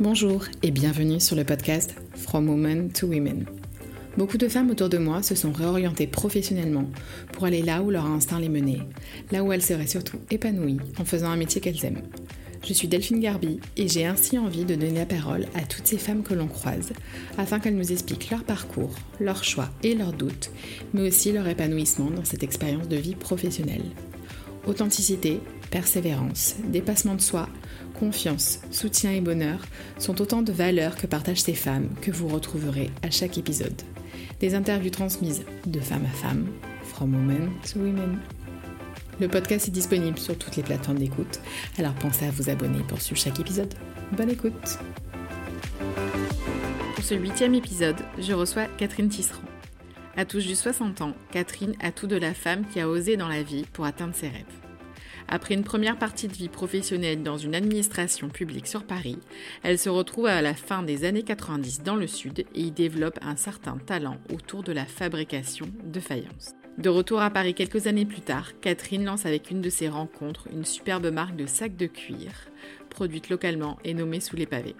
[0.00, 3.46] Bonjour et bienvenue sur le podcast From Women to Women.
[4.18, 6.84] Beaucoup de femmes autour de moi se sont réorientées professionnellement
[7.32, 8.80] pour aller là où leur instinct les menait,
[9.30, 12.02] là où elles seraient surtout épanouies en faisant un métier qu'elles aiment.
[12.64, 15.98] Je suis Delphine Garbi et j'ai ainsi envie de donner la parole à toutes ces
[15.98, 16.92] femmes que l'on croise
[17.36, 20.50] afin qu'elles nous expliquent leur parcours, leurs choix et leurs doutes,
[20.94, 23.84] mais aussi leur épanouissement dans cette expérience de vie professionnelle.
[24.64, 25.40] Authenticité,
[25.70, 27.48] persévérance, dépassement de soi,
[27.98, 29.64] confiance, soutien et bonheur
[29.98, 33.82] sont autant de valeurs que partagent ces femmes que vous retrouverez à chaque épisode.
[34.38, 36.46] Des interviews transmises de femme à femme,
[36.84, 38.18] from women to women.
[39.22, 41.38] Le podcast est disponible sur toutes les plateformes d'écoute,
[41.78, 43.72] alors pensez à vous abonner pour suivre chaque épisode.
[44.10, 44.80] Bonne écoute
[46.96, 49.44] Pour ce huitième épisode, je reçois Catherine Tisserand.
[50.16, 53.28] À tout juste 60 ans, Catherine a tout de la femme qui a osé dans
[53.28, 54.42] la vie pour atteindre ses rêves.
[55.28, 59.20] Après une première partie de vie professionnelle dans une administration publique sur Paris,
[59.62, 63.20] elle se retrouve à la fin des années 90 dans le sud et y développe
[63.22, 66.56] un certain talent autour de la fabrication de faïence.
[66.78, 70.48] De retour à Paris quelques années plus tard, Catherine lance avec une de ses rencontres
[70.50, 72.32] une superbe marque de sacs de cuir,
[72.88, 74.74] produite localement et nommée sous les pavés.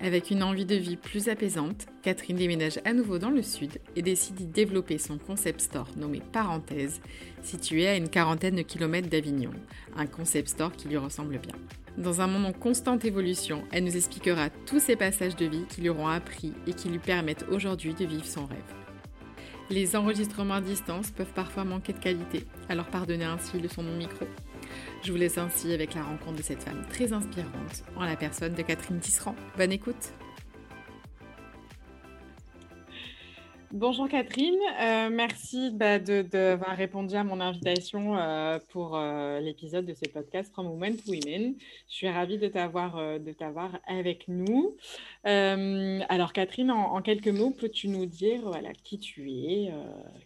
[0.00, 4.02] Avec une envie de vie plus apaisante, Catherine déménage à nouveau dans le sud et
[4.02, 7.00] décide d'y développer son concept store nommé Parenthèse,
[7.42, 9.52] situé à une quarantaine de kilomètres d'Avignon,
[9.96, 11.54] un concept store qui lui ressemble bien.
[11.96, 15.80] Dans un monde en constante évolution, elle nous expliquera tous ces passages de vie qui
[15.80, 18.85] lui auront appris et qui lui permettent aujourd'hui de vivre son rêve.
[19.68, 23.90] Les enregistrements à distance peuvent parfois manquer de qualité, alors pardonnez ainsi le son de
[23.90, 24.24] micro.
[25.02, 28.54] Je vous laisse ainsi avec la rencontre de cette femme très inspirante en la personne
[28.54, 29.34] de Catherine Tisserand.
[29.56, 30.12] Bonne écoute
[33.72, 39.92] Bonjour Catherine, euh, merci bah, d'avoir répondu à mon invitation euh, pour euh, l'épisode de
[39.92, 41.56] ce podcast From Women to Women.
[41.88, 44.76] Je suis ravie de t'avoir avec nous.
[45.24, 48.52] alors Catherine, en, quelques mots, peux-tu nous dire
[48.84, 49.72] qui tu es,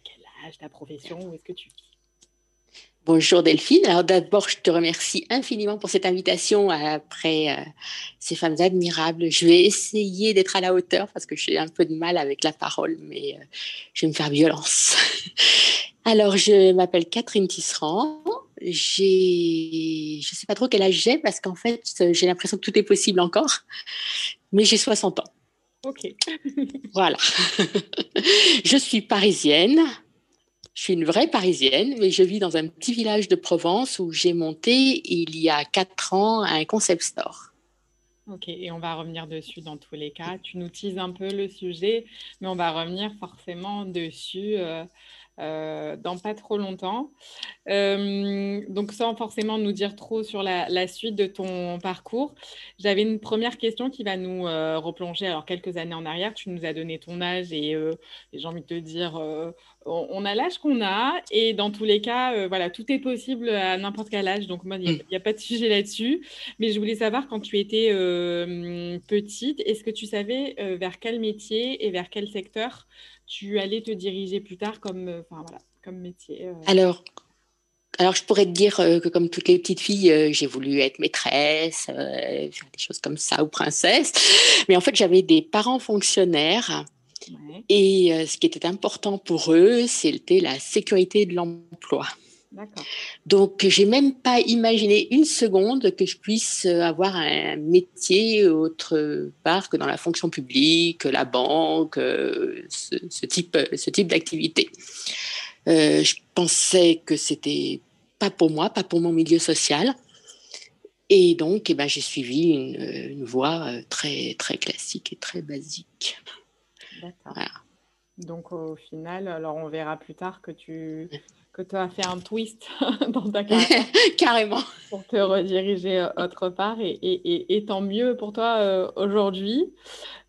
[0.03, 1.90] quel âge, ta profession, où est-ce que tu vis?
[3.03, 3.83] Bonjour Delphine.
[3.87, 7.63] Alors d'abord, je te remercie infiniment pour cette invitation après euh,
[8.19, 9.31] ces femmes admirables.
[9.31, 12.43] Je vais essayer d'être à la hauteur parce que j'ai un peu de mal avec
[12.43, 13.43] la parole, mais euh,
[13.95, 14.95] je vais me faire violence.
[16.05, 18.23] Alors, je m'appelle Catherine Tisserand.
[18.61, 22.77] J'ai, je sais pas trop quel âge j'ai parce qu'en fait, j'ai l'impression que tout
[22.77, 23.61] est possible encore,
[24.51, 25.33] mais j'ai 60 ans.
[25.83, 26.13] Ok.
[26.93, 27.17] voilà.
[28.63, 29.79] je suis parisienne.
[30.73, 34.11] Je suis une vraie Parisienne, mais je vis dans un petit village de Provence où
[34.11, 37.51] j'ai monté il y a quatre ans un concept store.
[38.27, 40.37] Ok, et on va revenir dessus dans tous les cas.
[40.41, 42.05] Tu nous teases un peu le sujet,
[42.39, 44.55] mais on va revenir forcément dessus.
[44.57, 44.85] Euh,
[45.39, 47.09] euh, dans pas trop longtemps.
[47.67, 52.35] Euh, donc sans forcément nous dire trop sur la, suite de ton parcours,
[52.77, 56.33] j'avais une première question qui va nous replonger alors quelques années en arrière.
[56.35, 57.75] Tu nous as donné ton âge et,
[58.33, 59.19] j'ai envie de te dire,
[59.85, 63.77] on, a l'âge qu'on a et dans tous les cas, voilà, tout est possible à
[63.77, 64.47] n'importe quel âge.
[64.47, 66.25] Donc moi, il n'y a, a, pas de sujet là-dessus.
[66.59, 67.89] Mais je voulais savoir quand tu étais
[69.07, 72.87] petite, est-ce que tu savais vers quel métier et vers quel secteur
[73.31, 76.53] tu allais te diriger plus tard comme, euh, voilà, comme métier euh?
[76.67, 77.03] Alors,
[77.97, 80.99] alors, je pourrais te dire euh, que comme toutes les petites filles, j'ai voulu être
[80.99, 84.11] maîtresse, faire des choses comme ça, ou princesse.
[84.67, 86.85] Mais en fait, j'avais des parents fonctionnaires.
[87.69, 92.07] Et ce qui était important pour eux, c'était la sécurité de l'emploi.
[93.25, 99.69] Donc, j'ai même pas imaginé une seconde que je puisse avoir un métier autre part
[99.69, 104.69] que dans la fonction publique, la banque, ce, type, ce type d'activité.
[105.67, 107.81] Euh, je pensais que c'était
[108.19, 109.95] pas pour moi, pas pour mon milieu social.
[111.09, 116.17] Et donc, eh ben, j'ai suivi une, voie euh, très, très classique et très basique.
[117.01, 117.33] D'accord.
[118.17, 121.09] Donc, au final, alors on verra plus tard que tu
[121.53, 122.67] que as fait un twist
[123.09, 123.83] dans ta carrière.
[124.17, 124.61] Carrément.
[124.89, 129.73] Pour te rediriger euh, autre part et, et, et, tant mieux pour toi euh, aujourd'hui.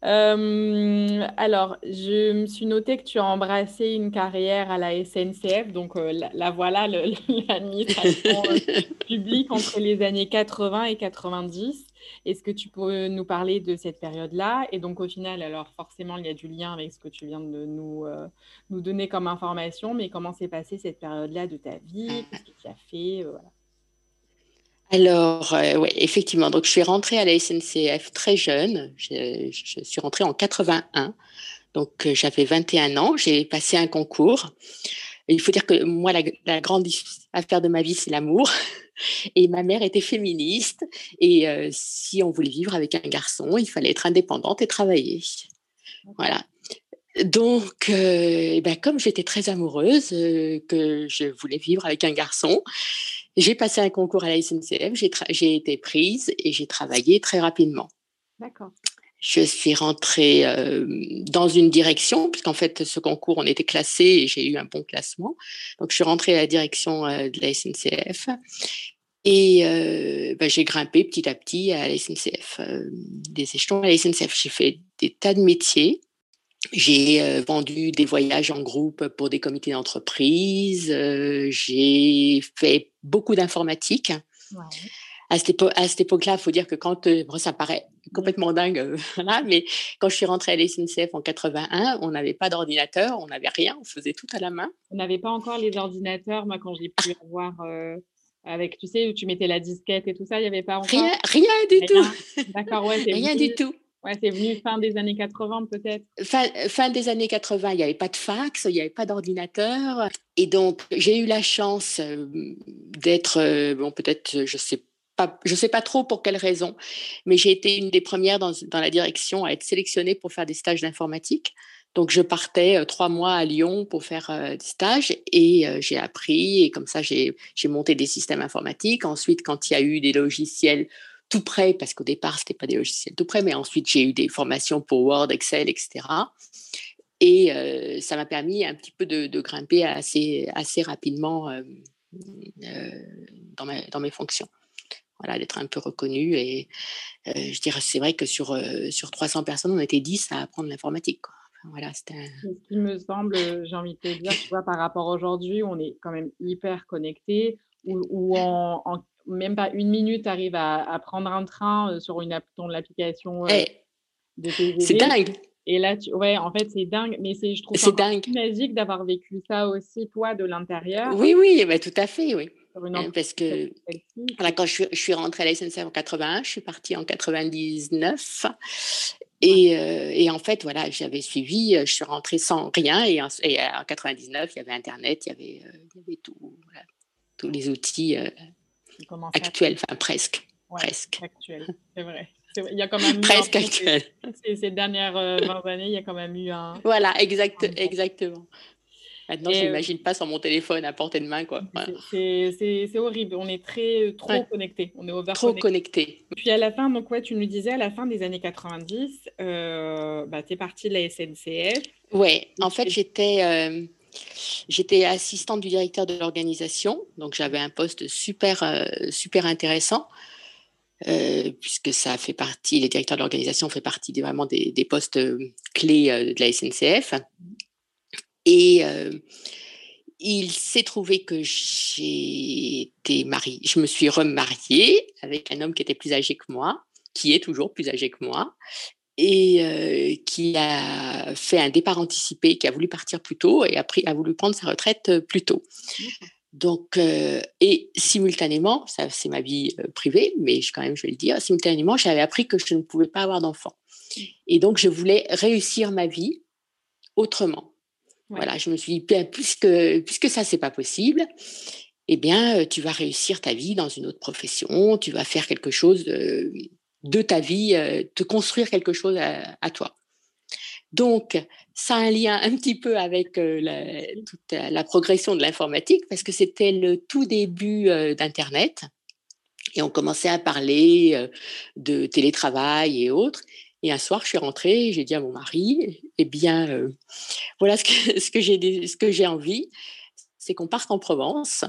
[0.04, 5.72] Euh, alors, je me suis noté que tu as embrassé une carrière à la SNCF,
[5.72, 6.88] donc la, voilà
[7.48, 8.42] l'administration
[9.06, 11.86] publique entre les années 80 et 90.
[12.24, 14.66] Est-ce que tu peux nous parler de cette période-là?
[14.72, 17.26] Et donc, au final, alors forcément, il y a du lien avec ce que tu
[17.26, 18.26] viens de nous, euh,
[18.70, 22.24] nous donner comme information, mais comment s'est passée cette période-là de ta vie?
[22.30, 23.24] Qu'est-ce que tu as fait?
[23.24, 23.38] Euh,
[24.90, 26.50] Alors, euh, oui, effectivement.
[26.50, 28.92] Donc, je suis rentrée à la SNCF très jeune.
[28.96, 31.14] Je, je suis rentrée en 81.
[31.74, 33.16] Donc, j'avais 21 ans.
[33.16, 34.52] J'ai passé un concours.
[35.32, 36.86] Il faut dire que moi, la, grande
[37.32, 38.50] affaire de ma vie, c'est l'amour.
[39.34, 40.84] Et ma mère était féministe.
[41.18, 45.22] Et euh, si on voulait vivre avec un garçon, il fallait être indépendante et travailler.
[46.16, 46.44] Voilà.
[47.24, 52.62] Donc, euh, ben, comme j'étais très amoureuse, que je voulais vivre avec un garçon,
[53.36, 54.92] j'ai passé un concours à la SNCF,
[55.30, 57.88] j'ai été prise et j'ai travaillé très rapidement.
[58.38, 58.72] D'accord.
[59.22, 60.84] Je suis rentrée euh,
[61.30, 64.82] dans une direction, puisqu'en fait, ce concours, on était classé et j'ai eu un bon
[64.82, 65.36] classement.
[65.78, 68.28] Donc, je suis rentrée à la direction euh, de la SNCF
[69.24, 72.60] et euh, ben, j'ai grimpé petit à petit à la SNCF,
[72.90, 74.36] des échelons à la SNCF.
[74.36, 76.00] J'ai fait des tas de métiers.
[76.72, 80.86] J'ai vendu des voyages en groupe pour des comités d'entreprise.
[81.50, 84.12] j'ai fait beaucoup d'informatique.
[85.32, 85.48] À cette,
[86.00, 87.08] époque, là il faut dire que quand,
[87.38, 88.96] ça paraît complètement dingue,
[89.46, 89.64] mais
[89.98, 93.48] quand je suis rentrée à la SNCF en 81, on n'avait pas d'ordinateur, on n'avait
[93.48, 94.70] rien, on faisait tout à la main.
[94.90, 97.54] On n'avait pas encore les ordinateurs, moi, quand j'ai pu avoir
[98.44, 100.78] avec, tu sais, où tu mettais la disquette et tout ça, il n'y avait pas
[100.78, 100.90] encore.
[100.90, 102.42] Rien, rien du tout.
[102.54, 103.74] D'accord, ouais, Rien du tout.
[104.04, 106.04] Ouais, c'est venu fin des années 80 peut-être.
[106.24, 109.06] Fin, fin, des années 80, il n'y avait pas de fax, il n'y avait pas
[109.06, 110.08] d'ordinateur.
[110.36, 112.26] Et donc, j'ai eu la chance euh,
[112.66, 114.82] d'être, euh, bon, peut-être, je sais
[115.44, 116.76] je sais pas trop pour quelle raison,
[117.26, 120.54] mais j'ai été une des premières dans, la direction à être sélectionnée pour faire des
[120.54, 121.54] stages d'informatique.
[121.94, 126.64] Donc, je partais euh, trois mois à Lyon pour faire des stages et j'ai appris
[126.64, 127.34] et comme ça, j'ai
[127.64, 129.04] monté des systèmes informatiques.
[129.04, 130.88] Ensuite, quand il y a eu des logiciels
[131.32, 134.02] tout près, parce qu'au départ, ce n'était pas des logiciels tout près, mais ensuite, j'ai
[134.02, 136.04] eu des formations pour Word, Excel, etc.
[137.24, 141.62] Et euh, ça m'a permis un petit peu de, grimper assez, rapidement euh,
[142.64, 142.90] euh,
[143.56, 144.48] dans, mes fonctions.
[145.22, 146.34] Voilà, d'être un peu reconnu.
[146.34, 146.68] Et
[147.26, 148.58] je dirais, c'est vrai que sur,
[148.90, 151.22] sur 300 personnes, on était 10 à apprendre l'informatique.
[151.64, 152.30] voilà, c'était
[152.68, 155.78] Ce me semble, j'ai envie de te dire, tu vois, par rapport à aujourd'hui, on
[155.78, 161.30] est quand même hyper connecté, où, en, en même pas une minute, arrive à, prendre
[161.30, 162.38] un train sur une
[162.68, 163.66] l'application eh,
[164.36, 165.32] de C'est dingue.
[165.66, 166.12] Et là, tu...
[166.12, 167.16] ouais, en fait, c'est dingue.
[167.20, 167.90] Mais c'est, je trouve ça
[168.34, 171.14] magique d'avoir vécu ça aussi, toi, de l'intérieur.
[171.14, 172.50] Oui, oui, bah, tout à fait, oui.
[172.74, 173.72] Hein, parce que
[174.38, 177.04] quand je suis, je suis, rentrée à la SNCF en 81, je suis partie en
[177.04, 178.46] 99.
[179.44, 183.04] Et, et en fait, voilà, j'avais suivi, je suis rentrée sans rien.
[183.04, 186.16] Et en, et en 99, il y avait Internet, il y avait, il y avait
[186.22, 186.56] tout,
[187.36, 188.16] tous les outils
[189.34, 190.46] actuel, enfin presque.
[190.70, 191.18] presque.
[191.22, 192.28] Actuel, c'est vrai.
[192.70, 194.02] Il y a quand même presque actuel.
[194.44, 196.74] Ces, dernières 20 euh, années, il y a quand même eu un.
[196.84, 198.46] Voilà, exact, exactement.
[199.32, 201.44] Maintenant, je n'imagine pas sans mon téléphone à portée de main.
[201.44, 201.62] quoi.
[202.10, 203.36] C'est horrible.
[203.36, 204.92] On est très euh, trop connecté.
[204.96, 206.24] On est over Trop connecté.
[206.36, 209.30] Puis à la fin, donc ouais, tu nous disais à la fin des années 90,
[209.40, 211.82] euh, bah, tu es partie de la SNCF.
[212.12, 213.42] Ouais, en fait, j'étais.
[213.42, 213.86] Euh,
[214.68, 220.06] J'étais assistante du directeur de l'organisation, donc j'avais un poste super, euh, super intéressant,
[221.08, 225.16] euh, puisque ça fait partie, les directeurs de l'organisation font partie des, vraiment des, postes
[225.16, 225.38] euh,
[225.74, 227.14] clés de la SNCF.
[228.44, 228.82] Et
[230.18, 235.82] il s'est trouvé que j'ai été mariée, je me suis remariée avec un homme qui
[235.82, 236.82] était plus âgé que moi,
[237.14, 238.54] qui est toujours plus âgé que moi,
[239.18, 243.86] et qui a fait un départ anticipé, qui a voulu partir plus tôt et a,
[244.06, 245.62] a voulu prendre sa retraite plus tôt.
[246.52, 246.98] Donc,
[247.60, 251.40] et simultanément, ça c'est ma vie privée, mais je, quand même je vais le dire,
[251.40, 253.76] simultanément, j'avais appris que je ne pouvais pas avoir d'enfant.
[254.16, 254.20] Mmh.
[254.48, 256.42] Et donc, je voulais réussir ma vie
[257.16, 257.71] autrement.
[258.34, 259.68] Voilà, je me suis dit, puisque,
[260.04, 261.26] puisque ça, c'est pas possible,
[262.08, 265.70] eh bien, tu vas réussir ta vie dans une autre profession, tu vas faire quelque
[265.70, 267.74] chose de, ta vie,
[268.14, 269.96] te construire quelque chose à, toi.
[270.92, 271.42] Donc,
[271.74, 276.72] ça a un lien un petit peu avec la, progression de l'informatique parce que c'était
[276.72, 277.84] le tout début
[278.14, 278.82] d'Internet
[279.74, 281.28] et on commençait à parler
[281.76, 283.42] de télétravail et autres.
[283.82, 286.88] Et un soir, je suis rentrée, j'ai dit à mon mari, eh bien,
[287.58, 289.70] voilà ce que, ce que j'ai, ce que j'ai envie,
[290.38, 291.64] c'est qu'on parte en Provence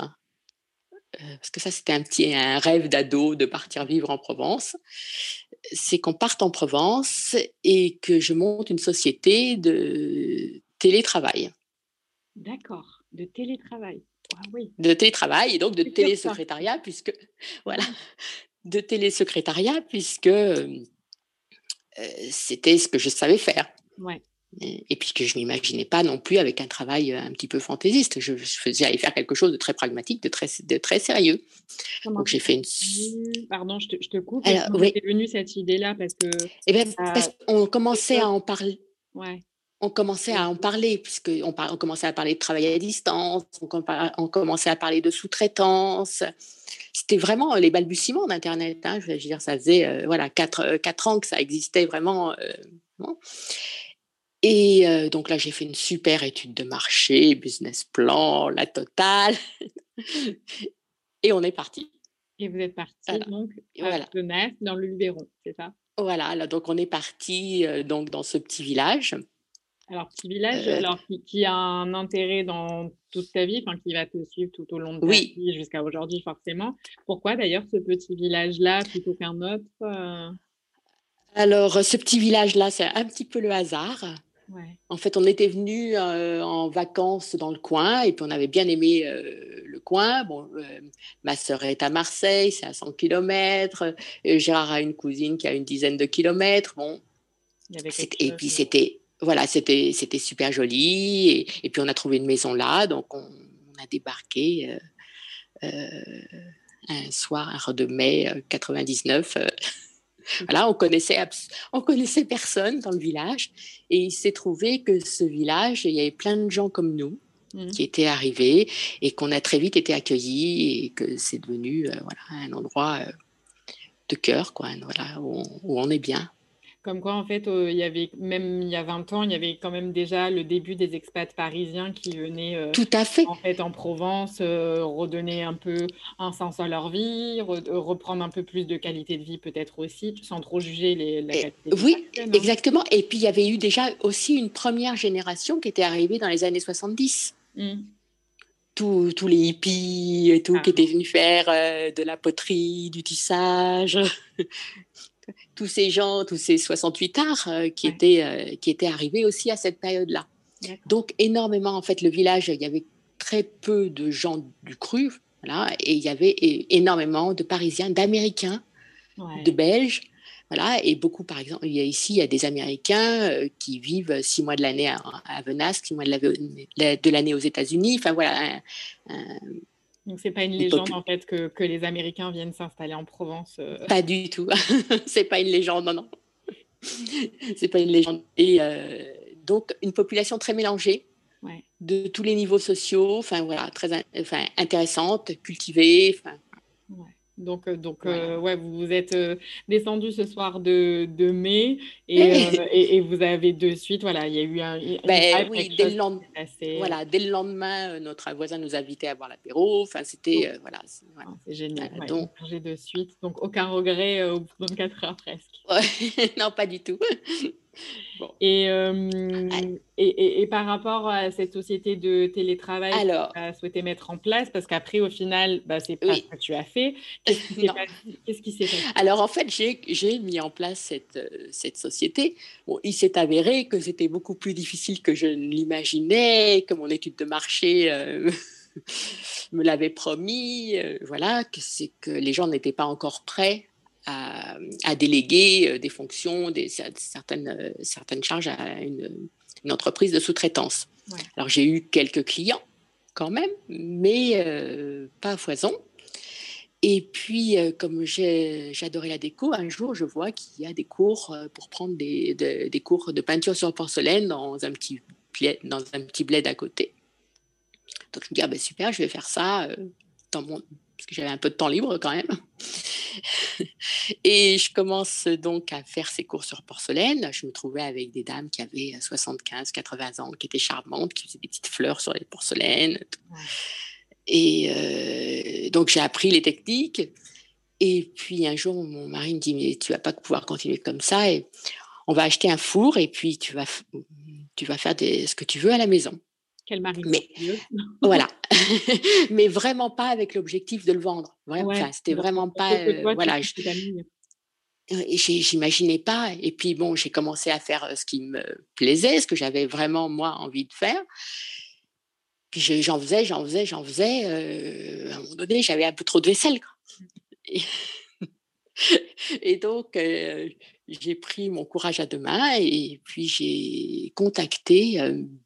[1.21, 4.75] euh, parce que ça c'était un petit un rêve d'ado de partir vivre en Provence,
[5.71, 11.51] c'est qu'on parte en Provence et que je monte une société de télétravail.
[12.35, 14.03] D'accord, de télétravail.
[14.35, 14.71] Ah oui.
[14.79, 17.13] De télétravail et donc de télésecrétariat puisque
[17.63, 17.83] voilà,
[18.65, 20.79] de télésecrétariat puisque euh,
[22.31, 23.67] c'était ce que je savais faire.
[23.97, 24.21] Ouais.
[24.61, 27.59] Et puis que je m'imaginais pas non plus avec un travail euh, un petit peu
[27.59, 28.19] fantaisiste.
[28.19, 31.41] Je, faisais aller faire quelque chose de très pragmatique, de très, de très sérieux.
[32.05, 33.45] Donc j'ai fait une.
[33.49, 34.45] Pardon, je te, je te coupe.
[34.45, 34.93] Alors, oui.
[35.03, 35.95] venue cette idée-là?
[35.95, 36.27] Parce que.
[36.67, 38.79] Eh parce qu'on commençait à en parler.
[39.15, 39.41] Ouais.
[39.83, 43.83] On commençait à en parler, puisqu'on on commençait à parler de travail à distance, on,
[44.17, 46.23] on commençait à parler de sous-traitance.
[46.93, 48.79] C'était vraiment les balbutiements d'Internet.
[48.85, 49.01] Hein.
[49.01, 52.33] Je veux dire, ça faisait euh, voilà, quatre, quatre, ans que ça existait vraiment.
[54.41, 59.35] Et donc là, j'ai fait une super étude de marché, business plan, la totale.
[61.23, 61.91] et on est parti.
[62.39, 64.07] Et vous êtes parti donc à voilà.
[64.61, 65.73] dans le Luberon, c'est ça?
[65.97, 69.15] Voilà, donc on est parti donc dans ce petit village.
[69.93, 70.97] Alors, petit village alors,
[71.27, 74.79] qui, a un intérêt dans toute ta vie, enfin, qui va te suivre tout au
[74.79, 76.75] long de ta vie jusqu'à aujourd'hui, forcément.
[77.05, 80.33] Pourquoi d'ailleurs ce petit village-là plutôt qu'un autre
[81.35, 84.03] Alors, ce petit village-là, c'est un petit peu le hasard.
[84.89, 88.47] En fait, on était venu euh, en vacances dans le coin et puis on avait
[88.47, 90.23] bien aimé euh, le coin.
[90.23, 90.79] Bon, euh,
[91.23, 93.95] ma sœur est à Marseille, c'est à 100 km.
[94.25, 96.73] Gérard a une cousine qui a une dizaine de kilomètres.
[96.75, 96.99] Bon,
[98.19, 102.53] et puis c'était voilà, c'était c'était super joli et, puis on a trouvé une maison
[102.53, 103.23] là, donc on,
[103.81, 104.77] a débarqué
[105.61, 109.37] un soir, un de mai 99
[110.45, 111.17] voilà, on connaissait,
[111.71, 113.51] on connaissait personne dans le village.
[113.89, 117.19] Et il s'est trouvé que ce village, il y avait plein de gens comme nous
[117.53, 117.71] mmh.
[117.71, 118.69] qui étaient arrivés
[119.01, 122.99] et qu'on a très vite été accueillis et que c'est devenu euh, voilà, un endroit
[123.01, 123.11] euh,
[124.09, 126.31] de cœur, quoi, voilà, où on est bien.
[126.83, 129.35] Comme quoi, en fait, il y avait même il y a 20 ans, il y
[129.35, 133.25] avait quand même déjà le début des expats parisiens qui venaient euh, Tout à fait.
[133.25, 135.87] en fait en Provence euh, redonner un peu
[136.19, 139.79] un sens à leur vie, euh, reprendre un peu plus de qualité de vie peut-être
[139.79, 142.25] aussi, sans trop juger les, la qualité de Oui, hein.
[142.33, 142.83] exactement.
[142.91, 146.29] Et puis il y avait eu déjà aussi une première génération qui était arrivée dans
[146.29, 147.35] les années 70.
[147.55, 147.73] Mmh.
[148.75, 150.69] Tous, tous, les hippies et tout qui ah.
[150.69, 153.99] étaient venus faire de la poterie, du tissage.
[155.55, 159.51] Tous ces gens, tous ces 68 arts euh, qui, étaient, euh, qui étaient arrivés aussi
[159.51, 160.27] à cette période-là.
[160.85, 162.85] Donc énormément, en fait, le village, il y avait
[163.17, 165.11] très peu de gens du cru,
[165.43, 166.35] voilà, et il y avait
[166.69, 168.63] énormément de Parisiens, d'Américains,
[169.17, 170.01] de Belges,
[170.49, 173.49] voilà, et beaucoup, par exemple, il y a ici, il y a des Américains euh,
[173.59, 177.97] qui vivent six mois de l'année à, à, Venasque, six mois de l'année aux États-Unis,
[177.99, 178.61] enfin voilà,
[180.05, 183.57] donc, c'est pas une légende, en fait, que, que, les Américains viennent s'installer en Provence
[183.59, 183.77] euh.
[183.87, 184.47] Pas du tout.
[185.05, 186.09] c'est pas une légende, non, non.
[187.57, 188.21] c'est pas une légende.
[188.35, 189.01] Et euh,
[189.43, 191.05] donc, une population très mélangée,
[191.81, 196.37] de tous les niveaux sociaux, enfin, voilà, très enfin, intéressante, cultivée, enfin,
[197.37, 199.35] donc, euh, donc euh, ouais, vous vous êtes euh,
[199.67, 202.33] descendu ce soir de, de mai et,
[202.71, 204.79] et, vous avez de suite, voilà, il y a eu un.
[205.05, 206.27] Ben, oui, dès le, lendemain,
[206.77, 209.81] voilà, dès le lendemain, notre voisin nous a invités à boire l'apéro.
[209.81, 210.57] Enfin, c'était.
[210.61, 211.91] voilà, c'est ah, génial.
[212.07, 213.17] donc, j'ai de suite.
[213.21, 215.49] Donc, aucun regret au bout de 24 heures presque.
[216.37, 216.99] non, pas du tout.
[218.39, 218.65] Et,
[219.97, 224.17] et, et, par rapport à cette société de télétravail que tu as souhaité mettre en
[224.17, 226.95] place, parce qu'après, au final, bah, c'est pas ce que tu as fait.
[227.25, 228.83] Qu'est-ce qui s'est passé?
[228.95, 231.19] Alors, en fait, j'ai mis en place cette,
[231.51, 232.35] cette société.
[232.67, 236.87] Bon, il s'est avéré que c'était beaucoup plus difficile que je ne l'imaginais, que mon
[236.87, 237.91] étude de marché
[239.51, 240.75] me l'avait promis.
[241.01, 243.65] voilà, que c'est que les gens n'étaient pas encore prêts
[244.05, 249.29] à, déléguer euh, des fonctions, des, certaines, euh, certaines charges à une,
[249.69, 250.87] entreprise de sous-traitance.
[251.37, 252.61] Alors j'ai eu quelques clients
[253.13, 255.71] quand même, mais euh, pas à foison.
[256.81, 261.33] Et puis, comme j'adorais la déco, un jour, je vois qu'il y a des cours
[261.53, 264.99] pour prendre des, des, cours de peinture sur porcelaine dans un petit,
[265.63, 266.93] dans un petit bled à côté.
[268.11, 269.69] Donc, je me dis, ah ben super, je vais faire ça
[270.33, 270.61] dans mon,
[271.03, 272.27] parce que j'avais un peu de temps libre quand même.
[274.23, 277.29] et je commence donc à faire ces cours sur porcelaine.
[277.33, 281.27] Je me trouvais avec des dames qui avaient 75, 80 ans, qui étaient charmantes, qui
[281.27, 283.03] faisaient des petites fleurs sur les porcelaines.
[284.27, 287.01] Et euh, donc j'ai appris les techniques.
[287.81, 291.01] Et puis un jour, mon mari me dit, mais tu vas pas pouvoir continuer comme
[291.01, 291.29] ça.
[291.29, 291.47] Et
[292.07, 293.65] on va acheter un four et puis tu vas,
[294.55, 296.17] tu vas faire des, ce que tu veux à la maison.
[296.65, 297.29] Quel mari Mais
[298.01, 298.27] voilà,
[299.29, 301.37] mais vraiment pas avec l'objectif de le vendre.
[301.45, 302.73] Vraiment, c'était vraiment pas.
[302.73, 303.39] Euh, voilà,
[304.89, 306.31] J'imaginais pas.
[306.41, 308.43] Et puis bon, j'ai commencé à faire euh, ce qui me
[308.75, 311.01] plaisait, ce que j'avais vraiment moi envie de faire.
[312.49, 314.25] Puis j'en faisais, j'en faisais, j'en faisais.
[314.25, 316.59] Euh, à un moment donné, j'avais un peu trop de vaisselle.
[319.41, 319.95] Et, donc,
[320.87, 324.99] j'ai pris mon courage à deux mains et puis j'ai contacté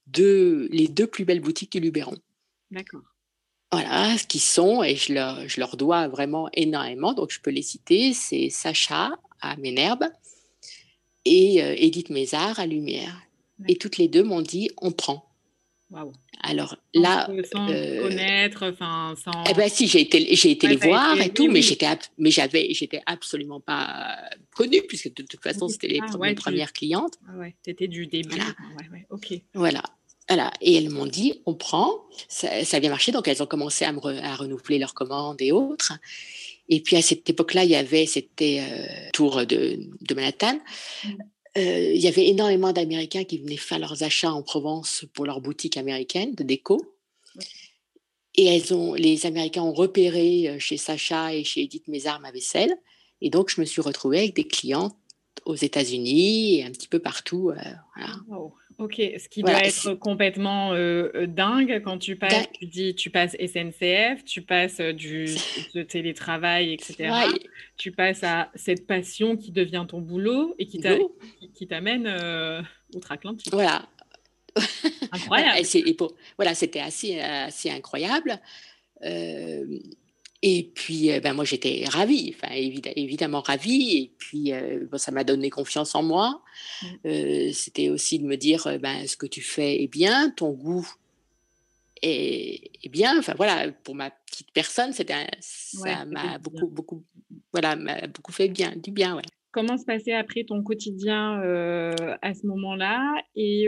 [0.08, 2.18] deux, les deux plus belles boutiques du Luberon.
[2.72, 3.02] D'accord.
[3.72, 7.52] Voilà, ce qui sont, et je leur, je leur dois vraiment énormément, donc je peux
[7.52, 10.06] les citer, c'est Sacha à Ménherbe
[11.26, 13.22] et Edith Mézard à Lumière.
[13.68, 15.27] Et toutes les deux m'ont dit on prend.
[16.42, 19.44] Alors là, sans euh, connaître, enfin sans.
[19.50, 22.74] Eh ben si, j'ai été, j'ai été les voir et tout, mais j'étais, mais j'avais,
[22.74, 24.18] j'étais absolument pas
[24.54, 27.18] connue puisque de toute façon c'était les ah premières clientes.
[27.28, 28.36] Ah ouais, c'était du début.
[28.36, 28.92] Voilà.
[28.92, 29.42] Ouais, ok.
[29.54, 29.82] Voilà.
[30.30, 30.52] Voilà.
[30.60, 33.14] Et elles m'ont dit, on prend, ça, ça, a bien marché.
[33.14, 35.94] Donc elles ont commencé à, me à renouveler leurs commandes et autres.
[36.70, 40.60] Et puis à cette époque-là, il y avait, c'était euh, Tour de, de Manhattan.
[41.06, 41.10] Mmh.
[41.58, 45.42] Euh, il y avait énormément d'Américains qui venaient faire leurs achats en Provence pour leur
[45.42, 46.96] boutique américaine de déco.
[48.36, 52.32] Et elles ont, les Américains ont repéré euh, chez Sacha et chez Edith Mézard ma
[52.32, 52.76] vaisselle.
[53.22, 54.96] Et donc, je me suis retrouvée avec des clients
[55.46, 57.50] aux États-Unis et un petit peu partout.
[57.50, 58.44] Euh,
[58.80, 63.10] Ok, ce qui doit être complètement euh, euh, dingue quand tu passes, tu dis, tu
[63.10, 65.26] passes SNCF, tu passes euh, du
[65.90, 67.12] télétravail, etc.
[67.76, 72.08] Tu passes à cette passion qui devient ton boulot et qui t'amène
[72.94, 73.52] outre-Atlantique.
[73.52, 73.88] Voilà.
[75.12, 75.66] Incroyable.
[76.38, 78.40] voilà, c'était assez, assez incroyable.
[80.44, 83.98] Et puis, euh, ben, moi, j'étais ravie, enfin, évidemment ravie.
[83.98, 86.42] Et puis, euh, bon, ça m'a donné confiance en moi.
[86.82, 86.86] Mmh.
[87.06, 90.88] Euh, c'était aussi de me dire, ben, ce que tu fais est bien, ton goût
[92.04, 93.18] est, bien.
[93.18, 97.04] Enfin, voilà, pour ma petite personne, c'était ça m'a beaucoup, beaucoup,
[97.52, 97.76] voilà,
[98.08, 99.24] beaucoup fait bien, du bien, ouais.
[99.52, 101.42] Comment se passait après ton quotidien
[102.22, 103.16] à ce moment-là?
[103.36, 103.68] Et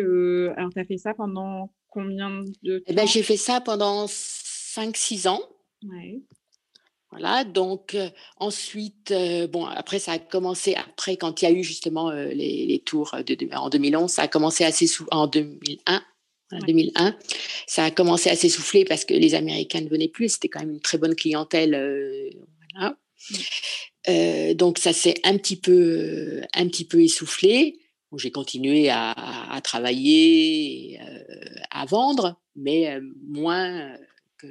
[0.56, 4.06] alors, tu as fait ça pendant combien de temps eh ben, J'ai fait ça pendant
[4.06, 5.42] 5-6 ans.
[5.84, 6.22] Ouais.
[7.12, 7.98] Voilà, donc
[8.38, 9.12] ensuite,
[9.50, 13.56] bon, après ça a commencé, après quand il y a eu justement les, tours de,
[13.56, 16.04] en 2011, ça a commencé assez en 2001,
[16.68, 17.18] 2001,
[17.66, 20.74] ça a commencé à s'essouffler parce que les Américains ne venaient plus, c'était quand même
[20.74, 22.32] une très bonne clientèle.
[22.76, 22.96] voilà.
[24.08, 24.54] Mmh.
[24.54, 27.80] donc ça s'est un petit peu, un petit peu essoufflé.
[28.18, 31.00] J'ai continué à, à travailler,
[31.70, 33.96] à vendre, mais moins
[34.38, 34.48] que,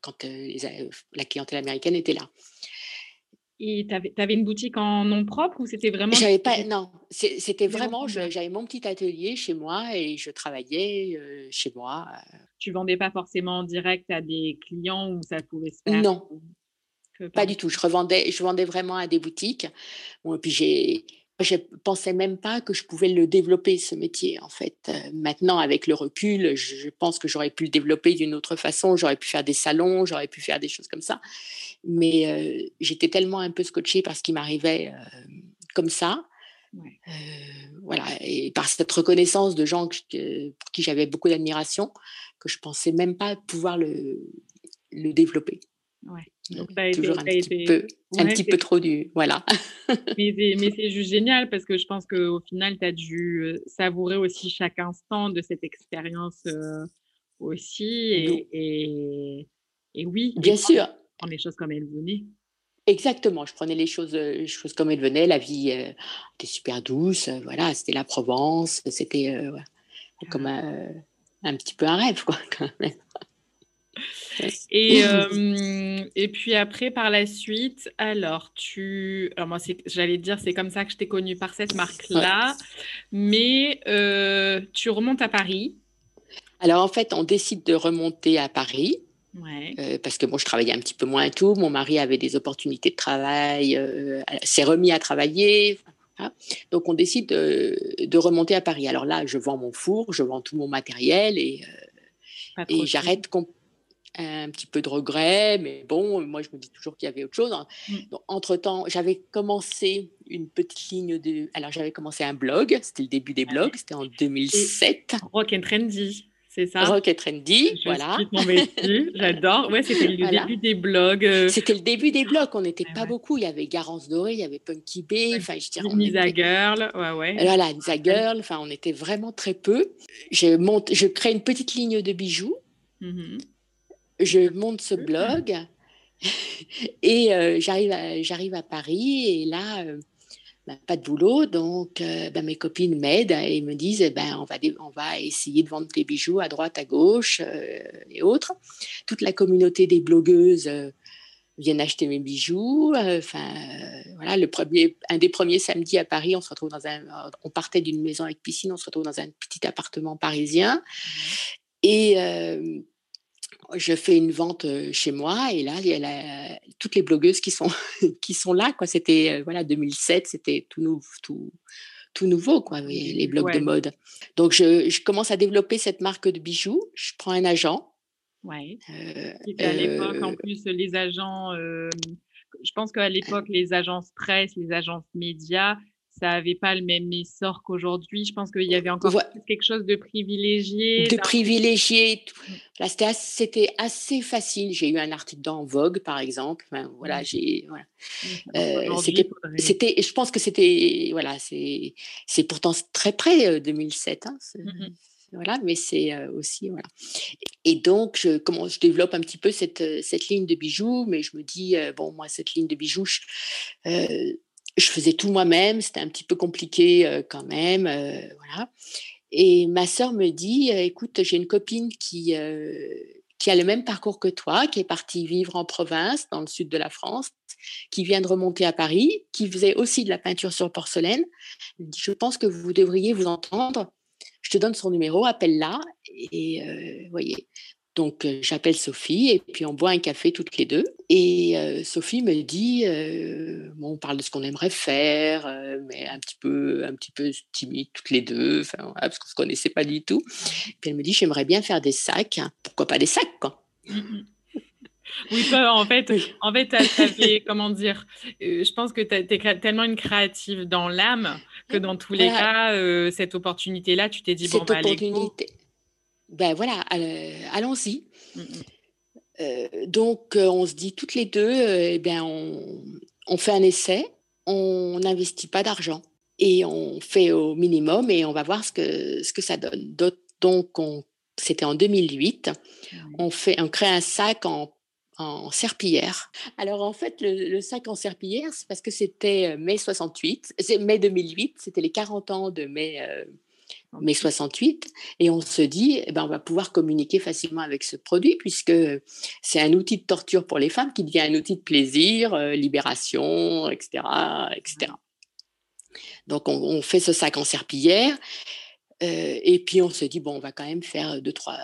[0.00, 2.28] quand euh, la clientèle américaine était là.
[3.62, 7.66] Et tu avais, une boutique en nom propre ou c'était vraiment J'avais pas non, c'était
[7.66, 12.06] vraiment j'avais mon petit atelier chez moi et je travaillais euh, chez moi.
[12.10, 12.38] Euh.
[12.58, 16.26] Tu vendais pas forcément en direct à des clients où ça pouvait se faire Non.
[17.34, 17.44] Pas?
[17.44, 19.66] du tout, je revendais je vendais vraiment à des boutiques.
[20.24, 21.04] Bon, et puis j'ai
[21.40, 24.76] je pensais même pas que je pouvais le développer, ce métier, en fait.
[24.88, 28.96] Euh, maintenant, avec le recul, je, pense que j'aurais pu le développer d'une autre façon.
[28.96, 31.20] J'aurais pu faire des salons, j'aurais pu faire des choses comme ça.
[31.84, 35.32] Mais euh, j'étais tellement un peu scotchée par ce qui m'arrivait euh,
[35.74, 36.24] comme ça.
[37.82, 41.92] voilà, et par cette reconnaissance de gens pour qui j'avais beaucoup d'admiration,
[42.38, 44.30] que je pensais même pas pouvoir le,
[44.92, 45.60] le développer.
[46.06, 46.30] Ouais.
[46.50, 47.86] Donc, toujours un, petit, peu,
[48.18, 49.12] un petit peu trop du.
[49.14, 49.44] Voilà.
[50.18, 54.16] mais c'est juste génial parce que je pense qu'au final, tu as dû euh, savourer
[54.16, 56.84] aussi chaque instant de cette expérience euh,
[57.38, 57.84] aussi.
[57.84, 59.48] Et, et,
[59.94, 60.34] et, oui.
[60.38, 60.88] Bien sûr.
[61.18, 62.24] Prendre les choses comme elles venaient.
[62.86, 65.28] Exactement, je prenais les choses, euh, choses comme elles venaient.
[65.28, 67.28] La vie était super douce.
[67.44, 68.82] voilà, c'était la Provence.
[68.86, 69.36] C'était
[70.30, 70.62] comme ah.
[70.64, 70.88] un,
[71.44, 72.90] un, petit peu un rêve, quoi, quand même.
[74.70, 79.32] Et, euh, et puis après, par la suite, alors tu.
[79.36, 82.56] Alors moi, j'allais dire, c'est comme ça que je t'ai connue par cette marque-là.
[83.12, 85.76] Mais euh, tu remontes à Paris.
[86.60, 88.98] Alors en fait, on décide de remonter à Paris.
[89.40, 89.74] Ouais.
[89.78, 91.54] Euh, parce que bon, je travaillais un petit peu moins et tout.
[91.54, 93.80] Mon mari avait des opportunités de travail,
[94.42, 95.78] s'est remis à travailler.
[96.70, 98.86] Donc on décide de, de, remonter à Paris.
[98.88, 101.62] Alors là, je vends mon four, je vends tout mon matériel et,
[102.68, 103.59] et j'arrête complètement
[104.18, 107.24] un petit peu de regret, mais bon, moi je me dis toujours qu'il y avait
[107.24, 107.52] autre chose.
[107.52, 107.66] Hein.
[107.88, 108.16] Mm.
[108.28, 111.48] entre-temps, j'avais commencé une petite ligne de...
[111.54, 115.16] Alors j'avais commencé un blog, c'était le début des blogs, c'était en 2007.
[115.32, 116.84] rock and Trendy, c'est ça?
[116.84, 118.18] Rock and Trendy, voilà.
[119.14, 121.24] J'adore, ouais, c'était le début des blogs.
[121.24, 121.48] Euh.
[121.48, 124.40] C'était le début des blogs, on n'était pas beaucoup, il y avait Garance Doré, il
[124.40, 125.94] y avait Punky Bay, enfin je dirais...
[125.94, 127.36] Nisa Girl, ouais, ouais.
[127.44, 129.92] Voilà, Nisa Girl, enfin on était vraiment très peu.
[130.32, 132.56] Je, monte, je crée une petite ligne de bijoux.
[133.00, 133.38] Mm-hmm
[134.20, 135.56] je monte ce blog
[137.02, 140.00] et euh, j'arrive, à, j'arrive à Paris et là, euh,
[140.66, 144.36] bah, pas de boulot, donc euh, bah, mes copines m'aident et me disent eh ben,
[144.38, 147.40] on, va, on va essayer de vendre tes bijoux à droite, à gauche
[148.10, 148.52] et autres.
[149.06, 150.70] Toute la communauté des blogueuses
[151.58, 152.92] viennent acheter mes bijoux.
[152.94, 153.48] Enfin,
[154.16, 157.02] voilà, le premier, un des premiers samedis à Paris, on se retrouve dans un,
[157.42, 160.76] on partait d'une maison avec piscine, on se retrouve dans un petit appartement parisien.
[160.76, 160.80] Mmh.
[161.82, 162.82] Et
[163.76, 167.50] je fais une vente chez moi et là il y a toutes les blogueuses qui
[167.50, 167.68] sont
[168.22, 171.52] qui sont là quoi c'était voilà 2007 c'était tout nouveau tout
[172.14, 173.92] tout nouveau, quoi, les, blocs de mode.
[174.36, 176.82] Donc, je, commence à développer cette marque de bijoux.
[176.94, 177.94] Je prends un agent.
[178.42, 178.78] Ouais.
[178.90, 184.72] Euh, à l'époque, en plus, les agents, je pense qu'à l'époque, les agences presse, les
[184.72, 185.76] agences médias,
[186.20, 188.24] ça n'avait pas le même essor qu'aujourd'hui.
[188.24, 191.08] Je pense qu'il y avait encore quelque chose de privilégié.
[191.08, 192.22] De privilégié.
[192.78, 194.72] Là, c'était assez, facile.
[194.72, 196.66] J'ai eu un article dans Vogue, par exemple.
[196.98, 197.66] voilà, j'ai.
[197.68, 197.84] Voilà.
[198.56, 198.96] Euh,
[199.58, 200.00] c'était.
[200.00, 201.08] Je pense que c'était.
[201.12, 201.94] Voilà, c'est.
[202.26, 204.26] C'est pourtant très près 2007.
[204.26, 204.88] Euh, hein, mmh
[205.32, 206.88] voilà, mais c'est euh, aussi voilà.
[207.64, 211.22] Et donc, je, comment, je développe un petit peu cette, cette ligne de bijoux, mais
[211.22, 213.20] je me dis bon, moi cette ligne de bijoux, je,
[214.80, 218.70] je faisais tout moi-même, c'était un petit peu compliqué euh, quand même, euh, voilà.
[219.32, 222.34] Et ma sœur me dit, euh, écoute, j'ai une copine qui
[223.38, 226.46] qui a le même parcours que toi, qui est partie vivre en province, dans le
[226.46, 227.30] sud de la France,
[227.90, 231.24] qui vient de remonter à Paris, qui faisait aussi de la peinture sur porcelaine.
[231.96, 233.90] Je pense que vous devriez vous entendre.
[234.42, 235.80] Je te donne son numéro, appelle-la.
[236.04, 237.48] Et voyez,
[238.00, 240.84] donc, j'appelle Sophie et puis on boit un café toutes les deux.
[241.10, 242.86] Et Sophie me dit,
[243.76, 245.46] bon, on parle de ce qu'on aimerait faire,
[245.86, 248.62] mais un petit peu, un petit peu timide toutes les deux,
[248.94, 250.22] parce qu'on se connaissait pas du tout.
[250.80, 252.40] Puis elle me dit, j'aimerais bien faire des sacs.
[252.62, 253.62] Pourquoi pas des sacs, quoi?
[255.32, 256.72] Oui, en fait, en fait,
[257.46, 258.06] comment dire,
[258.40, 261.36] je pense que tu es tellement une créative dans l'âme
[261.68, 262.72] que dans tous les cas,
[263.10, 265.46] cette opportunité-là, tu t'es dit, bon, bah, opportunité
[266.30, 266.80] ben voilà,
[267.52, 268.04] allons-y.
[268.36, 268.42] Mmh
[269.40, 273.62] euh, donc, euh, on se dit toutes les deux, euh, eh bien, on, fait un
[273.62, 274.06] essai,
[274.46, 276.02] on n'investit pas d'argent
[276.38, 279.94] et on fait au minimum et on va voir ce que, ce que ça donne.
[280.40, 280.76] Donc,
[281.38, 282.50] c'était en 2008,
[283.18, 284.72] on, fait, on crée un sac en,
[285.16, 286.30] en serpillière.
[286.58, 290.98] Alors, en fait, le, sac en serpillière, c'est parce que c'était mai 68, c'est mai
[290.98, 293.00] 2008, c'était les 40 ans de mai
[294.00, 297.96] mai 68, et on se dit, eh ben, on va pouvoir communiquer facilement avec ce
[297.96, 298.72] produit, puisque
[299.42, 302.52] c'est un outil de torture pour les femmes qui devient un outil de plaisir, euh,
[302.52, 304.04] libération, etc.
[304.54, 304.92] etc.
[306.26, 308.16] Donc on, fait ce sac en serpillière,
[309.02, 311.58] euh, et puis on se dit, bon, on va quand même faire deux, trois,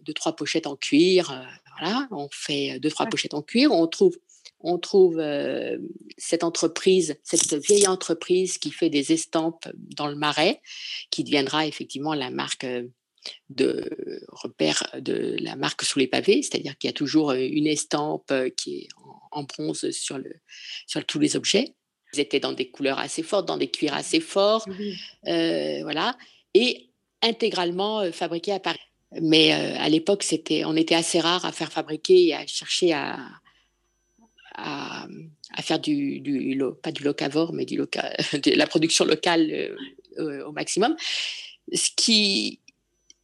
[0.00, 1.30] deux, trois pochettes en cuir.
[1.32, 1.42] Euh,
[1.78, 4.16] voilà, on fait deux, trois pochettes en cuir, on trouve
[4.62, 5.78] on trouve euh,
[6.16, 10.60] cette entreprise, cette vieille entreprise qui fait des estampes dans le marais,
[11.10, 12.88] qui deviendra effectivement la marque euh,
[13.50, 13.88] de
[14.28, 18.32] repère de la marque sous les pavés, c'est-à-dire qu'il y a toujours euh, une estampe
[18.56, 18.88] qui est
[19.30, 20.32] en, bronze sur, le,
[20.86, 21.74] sur tous les objets.
[22.14, 24.66] Ils étaient dans des couleurs assez fortes, dans des cuirs assez forts,
[25.24, 26.18] voilà,
[26.52, 26.90] et
[27.22, 28.78] intégralement fabriqués à Paris.
[29.22, 33.18] Mais à l'époque, c'était, on était assez rare à faire fabriquer et à chercher à,
[34.54, 35.06] à,
[35.62, 39.76] faire du, du, pas du locavore, mais du loca, de la production locale euh,
[40.18, 40.96] euh, au maximum,
[41.72, 42.60] ce qui,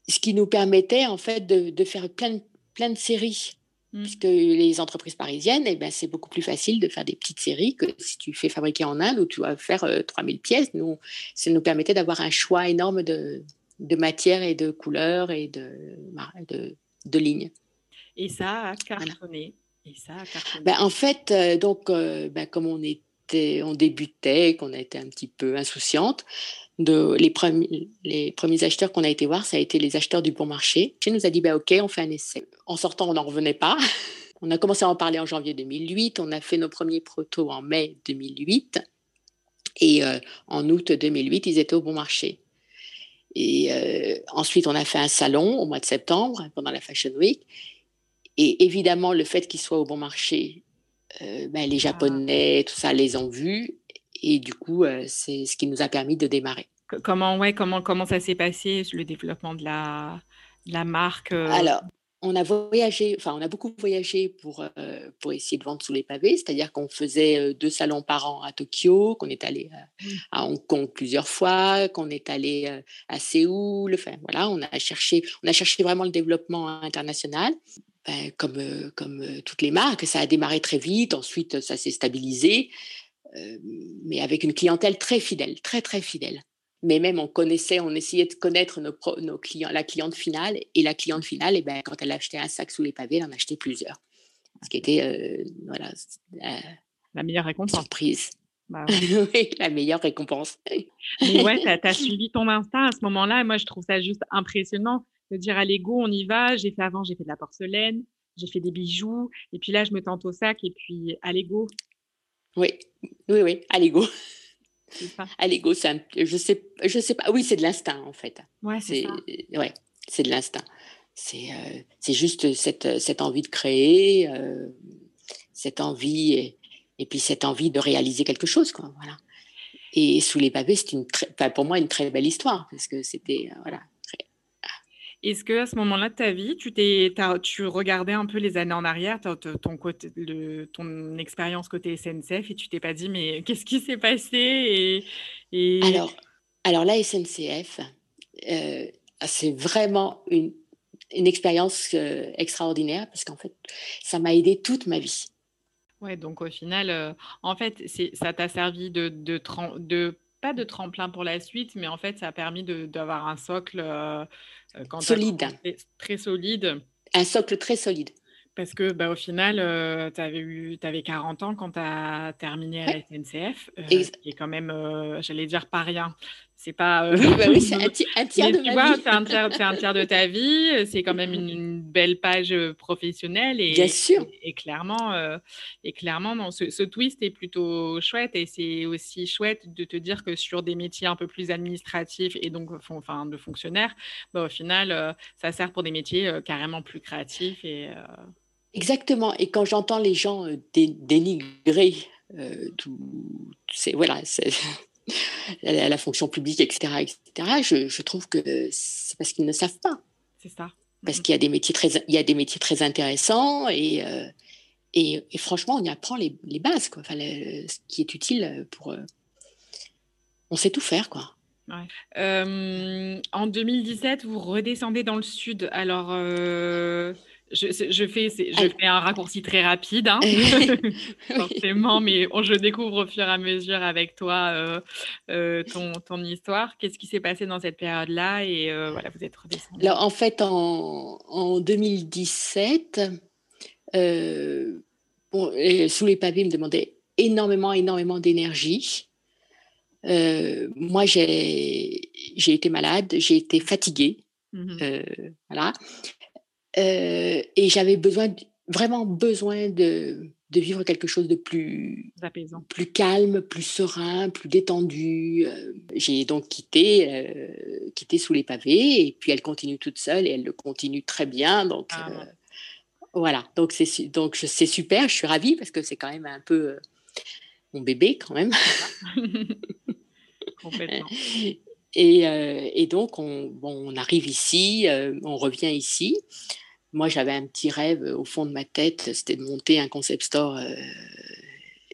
[0.08, 2.40] ce qui nous permettait en fait de, de faire plein,
[2.74, 3.52] plein de séries.
[3.94, 4.02] Mmh.
[4.02, 7.74] Puisque les entreprises parisiennes, eh ben, c'est beaucoup plus facile de faire des petites séries
[7.74, 10.74] que si tu fais fabriquer en Inde où tu vas faire 3000 euh, pièces.
[10.74, 10.98] Nous,
[11.34, 13.42] ça nous permettait d'avoir un choix énorme de,
[13.78, 15.96] de matières et de couleurs et de,
[16.48, 17.50] de, de lignes.
[18.18, 19.54] Et ça a cartonné.
[20.62, 24.98] Ben, en fait, euh, donc, euh, ben, comme on était, on débutait, qu'on a été
[24.98, 26.24] un petit peu insouciante,
[26.78, 30.22] de, les, premiers, les premiers acheteurs qu'on a été voir, ça a été les acheteurs
[30.22, 30.96] du bon marché.
[31.00, 32.46] Qui nous a dit, ben, OK, on fait un essai.
[32.66, 33.76] En sortant, on n'en revenait pas.
[34.40, 36.20] On a commencé à en parler en janvier 2008.
[36.20, 38.80] On a fait nos premiers protos en mai 2008.
[39.80, 42.38] Et euh, en août 2008, ils étaient au bon marché.
[43.34, 43.72] Et
[44.28, 47.44] ensuite, on a fait un salon au mois de septembre, pendant la Fashion Week.
[48.38, 50.62] Et évidemment, le fait qu'ils soient au bon marché,
[51.20, 51.90] euh, ben, les ah.
[51.90, 53.74] Japonais, tout ça, les ont vus.
[54.22, 56.68] Et du coup, euh, c'est ce qui nous a permis de démarrer.
[57.02, 60.22] Comment, ouais, comment, comment ça s'est passé, le développement de la,
[60.66, 61.48] la marque euh?
[61.50, 61.82] Alors,
[62.22, 64.64] on a voyagé, enfin, on a beaucoup voyagé pour,
[65.20, 68.52] pour essayer de vendre sous les pavés, c'est-à-dire qu'on faisait deux salons par an à
[68.52, 70.06] Tokyo, qu'on est allé mmh.
[70.32, 75.22] à Hong Kong plusieurs fois, qu'on est allé à Séoul, enfin, voilà, on a cherché,
[75.44, 77.52] on a cherché vraiment le développement international.
[78.08, 81.76] Ben, comme, euh, comme euh, toutes les marques, ça a démarré très vite, ensuite ça
[81.76, 82.70] s'est stabilisé,
[83.36, 83.58] euh,
[84.06, 86.40] mais avec une clientèle très fidèle, très très fidèle.
[86.82, 90.82] Mais même on connaissait, on essayait de connaître nos, nos clients, la cliente finale, et
[90.82, 93.32] la cliente finale, et ben, quand elle achetait un sac sous les pavés, elle en
[93.32, 94.00] achetait plusieurs.
[94.62, 95.92] Ce qui était voilà,
[97.12, 97.78] la meilleure récompense.
[97.78, 98.30] Surprise.
[98.70, 98.86] Bah
[99.34, 100.58] oui, la meilleure récompense.
[101.20, 103.44] Mais ouais, tu as, suivi ton instinct à ce moment-là.
[103.44, 106.56] Moi, je trouve ça juste impressionnant de dire à l'ego, on y va.
[106.56, 108.02] J'ai fait avant, j'ai fait de la porcelaine,
[108.36, 111.32] j'ai fait des bijoux, et puis là, je me tente au sac, et puis à
[111.32, 111.68] l'ego.
[112.56, 112.72] Oui,
[113.28, 114.04] oui, oui, à l'ego.
[115.36, 117.30] À l'ego, je sais, je sais pas.
[117.30, 118.40] Oui, c'est de l'instinct en fait.
[118.62, 119.06] Ouais, c'est
[119.54, 119.74] Ouais,
[120.08, 120.64] c'est de l'instinct.
[121.14, 124.68] C'est euh, c'est juste cette, cette envie de créer, euh,
[125.52, 126.58] cette envie et,
[126.98, 128.90] et, puis cette envie de réaliser quelque chose, quoi.
[128.96, 129.18] Voilà.
[129.92, 131.06] Et sous les pavés, c'est une
[131.54, 133.82] pour moi une très belle histoire parce que c'était euh, voilà
[135.22, 138.56] est-ce que à ce moment-là de ta vie, tu, t'es, tu regardais un peu les
[138.56, 143.08] années en arrière, ton, côté, le, ton expérience côté SNCF, et tu t'es pas dit,
[143.08, 145.04] mais qu'est-ce qui s'est passé
[145.52, 146.12] et, Alors,
[146.62, 147.80] alors la SNCF,
[148.48, 148.86] euh,
[149.26, 150.52] c'est vraiment une,
[151.14, 153.54] une expérience euh, extraordinaire parce qu'en fait,
[154.02, 155.26] ça m'a aidé toute ma vie.
[156.00, 157.82] Ouais, donc au final, euh, en fait,
[158.14, 159.40] ça t'a servi de, de,
[159.78, 163.36] de pas de tremplin pour la suite, mais en fait, ça a permis d'avoir un
[163.36, 163.80] socle
[164.76, 165.48] euh, euh, solide.
[165.98, 166.80] Très solide.
[167.14, 168.10] Un socle très solide.
[168.54, 172.82] Parce que bah, au final, euh, tu avais, avais 40 ans quand tu as terminé
[172.82, 174.72] à la SNCF, qui est quand même,
[175.20, 176.14] j'allais dire, pas rien.
[176.60, 177.04] C'est pas.
[177.04, 177.74] Euh, bah oui, c'est
[178.16, 179.24] un, tiers de tu vois, C'est un,
[179.76, 180.84] tiers de ta vie.
[180.86, 183.60] C'est quand même une, belle page euh, professionnelle.
[183.60, 184.26] Et, Bien sûr.
[184.42, 185.38] Et, clairement, euh,
[185.84, 188.32] et clairement non, ce, twist est plutôt chouette.
[188.34, 192.36] Et c'est aussi chouette de te dire que sur des métiers un peu plus administratifs
[192.42, 193.94] et donc enfin, de fonctionnaires,
[194.34, 197.64] bah, au final, ça sert pour des métiers carrément plus créatifs.
[197.64, 197.88] Et,
[198.74, 199.32] Exactement.
[199.34, 201.94] Et quand j'entends les gens dénigrer
[202.76, 202.98] tout,
[203.72, 204.50] c'est voilà, c'est
[205.62, 209.78] la, la, fonction publique, etc., etc., je, je trouve que c'est parce qu'ils ne savent
[209.80, 210.00] pas.
[210.42, 210.72] C'est ça.
[211.04, 214.04] Parce qu'il y a des métiers très, il y a des métiers très intéressants et,
[214.04, 214.26] euh,
[214.94, 217.02] et, franchement, on y apprend les, les bases, quoi.
[217.02, 218.92] Enfin, ce qui est utile pour.
[218.92, 218.98] Euh,
[220.50, 221.34] on sait tout faire, quoi.
[221.68, 221.86] Ouais.
[222.16, 225.68] Euh, en 2017, vous redescendez dans le sud.
[225.72, 226.08] Alors,
[227.52, 230.20] je, fais, je fais un raccourci très rapide, hein,
[231.36, 234.80] forcément, mais je découvre au fur et à mesure avec toi euh,
[235.30, 236.76] euh, ton, ton, histoire.
[236.78, 239.86] Qu'est-ce qui s'est passé dans cette période-là Et euh, voilà, vous êtes redescendu?
[239.86, 243.00] Alors, en fait, en, en 2017,
[245.32, 245.52] bon,
[245.88, 249.08] sous les pavés, me demandait énormément, énormément d'énergie.
[250.04, 252.00] moi, j'ai
[252.36, 254.24] été malade, j'ai été fatiguée.
[254.52, 254.78] Mmh
[255.50, 255.74] voilà.
[256.78, 258.34] Euh, et j'avais besoin,
[258.68, 264.48] vraiment besoin de, de, vivre quelque chose de plus apaisant, plus calme, plus serein, plus
[264.48, 265.46] détendu.
[265.46, 270.26] Euh, j'ai donc quitté, euh, quitté sous les pavés et puis elle continue toute seule
[270.26, 271.66] et elle le continue très bien.
[271.66, 272.26] Donc ah,
[273.12, 276.40] voilà, donc c'est donc c'est super, je suis ravie parce que c'est quand même un
[276.40, 276.76] peu
[277.72, 278.52] mon bébé quand même.
[280.62, 281.06] Complètement.
[281.94, 282.20] Et,
[282.74, 284.86] et, donc, on, bon, on, arrive ici,
[285.24, 286.16] on revient ici.
[286.92, 290.24] Moi, j'avais un petit rêve au fond de ma tête, c'était de monter un concept
[290.24, 290.74] store euh,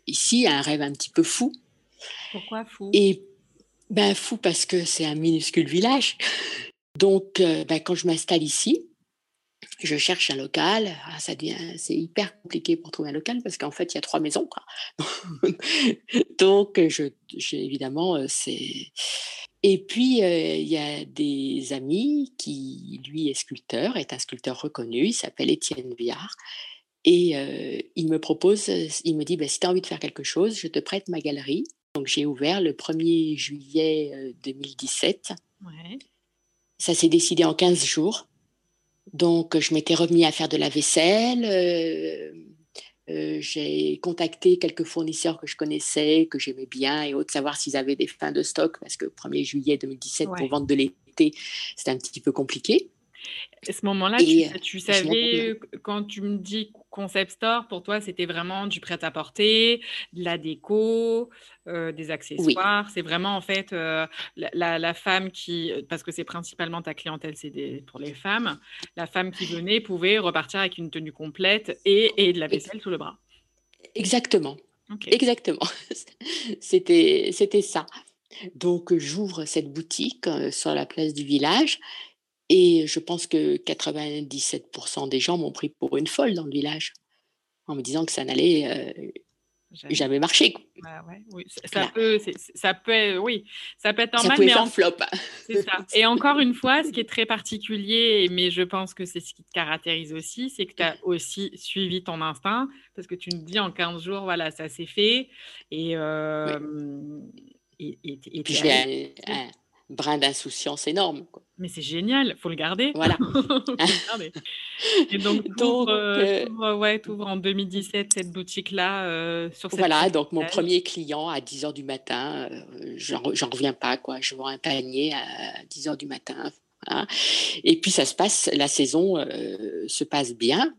[0.07, 1.53] ici, un rêve un petit peu fou.
[2.33, 2.91] Pourquoi fou?
[2.93, 3.23] Et
[3.91, 6.17] ben fou parce que c'est un minuscule village.
[6.99, 8.87] Donc, euh, ben, quand je m'installe ici,
[9.83, 10.95] je cherche un local.
[11.07, 13.99] Ah, ça devient, c'est hyper compliqué pour trouver un local parce qu'en fait, il y
[13.99, 14.47] a trois maisons.
[14.47, 14.63] Quoi.
[16.39, 17.11] Donc, je,
[17.53, 18.93] évidemment, euh, c'est
[19.67, 24.61] et puis, euh, il y a des amis qui, lui, est sculpteur, est un sculpteur
[24.61, 26.37] reconnu, il s'appelle Étienne Viard.
[27.07, 28.69] Et euh, il me propose,
[29.05, 31.09] il me dit, bah, si tu as envie de faire quelque chose, je te prête
[31.09, 31.65] ma galerie.
[31.95, 35.33] Donc, j'ai ouvert le 1er juillet 2017.
[35.33, 35.99] Euh, ouais.
[36.77, 38.29] Ça s'est décidé en 15 jours.
[39.15, 41.43] Donc, je m'étais remis à faire de la vaisselle.
[41.47, 42.33] Euh,
[43.07, 47.97] j'ai contacté quelques fournisseurs que je connaissais, que j'aimais bien et autres, savoir s'ils avaient
[47.97, 51.33] des fins de stock parce que 1er juillet 2017 pour vendre de l'été,
[51.77, 52.91] c'était un petit peu compliqué.
[53.69, 58.01] À ce moment-là, tu, euh, tu savais, quand tu me dis concept store, pour toi,
[58.01, 59.81] c'était vraiment du prêt-à-porter,
[60.13, 61.31] de la déco,
[61.67, 62.89] euh, des accessoires.
[62.91, 64.07] C'est vraiment en fait euh,
[64.37, 68.59] la, femme qui, parce que c'est principalement ta clientèle, c'est pour les femmes,
[68.97, 72.81] la femme qui venait pouvait repartir avec une tenue complète et, et de la vaisselle
[72.81, 73.19] sous le bras.
[73.95, 74.57] Exactement.
[75.07, 75.67] Exactement.
[76.61, 77.33] C'était
[77.63, 77.87] ça.
[78.55, 81.79] Donc j'ouvre cette boutique sur la place du village
[82.49, 86.93] et je pense que 97% des gens m'ont pris pour une folle dans le village,
[87.67, 89.11] en me disant que ça n'allait euh,
[89.91, 90.55] jamais marcher.
[91.33, 91.45] oui.
[91.65, 92.19] ça, peut,
[92.55, 93.45] ça peut, oui,
[93.79, 94.97] ça peut être ça mal, mais en flop.
[95.49, 95.87] Ça.
[95.95, 99.35] Et encore une fois, ce qui est très particulier, mais je pense que c'est ce
[99.35, 103.31] qui te caractérise aussi, c'est que tu as aussi suivi ton instinct, parce que tu
[103.35, 105.29] me dis en 15 jours, voilà, ça s'est fait.
[105.71, 106.59] Et, euh,
[107.79, 108.55] et, et, puis,
[109.95, 111.25] brin d'insouciance énorme.
[111.57, 112.91] Mais c'est génial, faut le garder.
[112.97, 113.17] Voilà.
[115.11, 120.11] Et donc, tu ouvres, euh, euh, ouais, en 2017 cette boutique-là euh, sur cette Voilà,
[120.11, 122.49] donc mon premier client à 10 h du matin,
[122.97, 124.21] j'en reviens pas, quoi.
[124.21, 126.51] Je vends un panier à 10 h du matin.
[127.63, 129.17] Et puis ça se passe, la saison
[129.87, 130.75] se passe bien.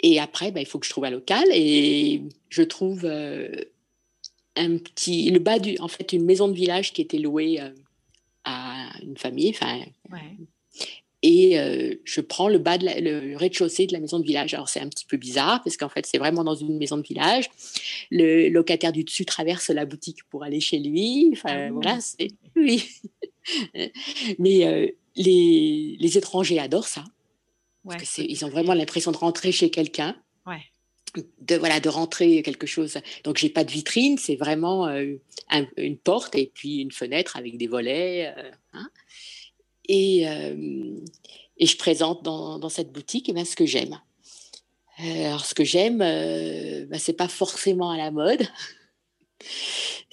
[0.00, 5.30] Et après, ben, il faut que je trouve un local et je trouve un petit,
[5.30, 7.60] le bas du, en fait, une maison de village qui était louée
[8.44, 9.54] à une famille.
[11.24, 14.54] Et euh, je prends le bas de le rez-de-chaussée de la maison de village.
[14.54, 17.02] Alors c'est un petit peu bizarre parce qu'en fait c'est vraiment dans une maison de
[17.02, 17.48] village.
[18.10, 21.30] Le locataire du dessus traverse la boutique pour aller chez lui.
[21.32, 22.88] Enfin ah voilà, c'est oui.
[24.38, 27.04] Mais euh, les, les, étrangers adorent ça.
[27.86, 30.16] Parce ils ont vraiment l'impression de rentrer chez quelqu'un.
[31.40, 32.98] De voilà de rentrer quelque chose.
[33.24, 35.16] Donc j'ai pas de vitrine, c'est vraiment euh,
[35.76, 38.32] une porte et puis une fenêtre avec des volets.
[38.36, 38.88] Euh, hein.
[39.88, 40.96] et, euh,
[41.58, 44.00] et, je présente dans, dans cette boutique et eh ce que j'aime.
[44.98, 48.48] alors ce que j'aime, ben, c'est pas forcément à la mode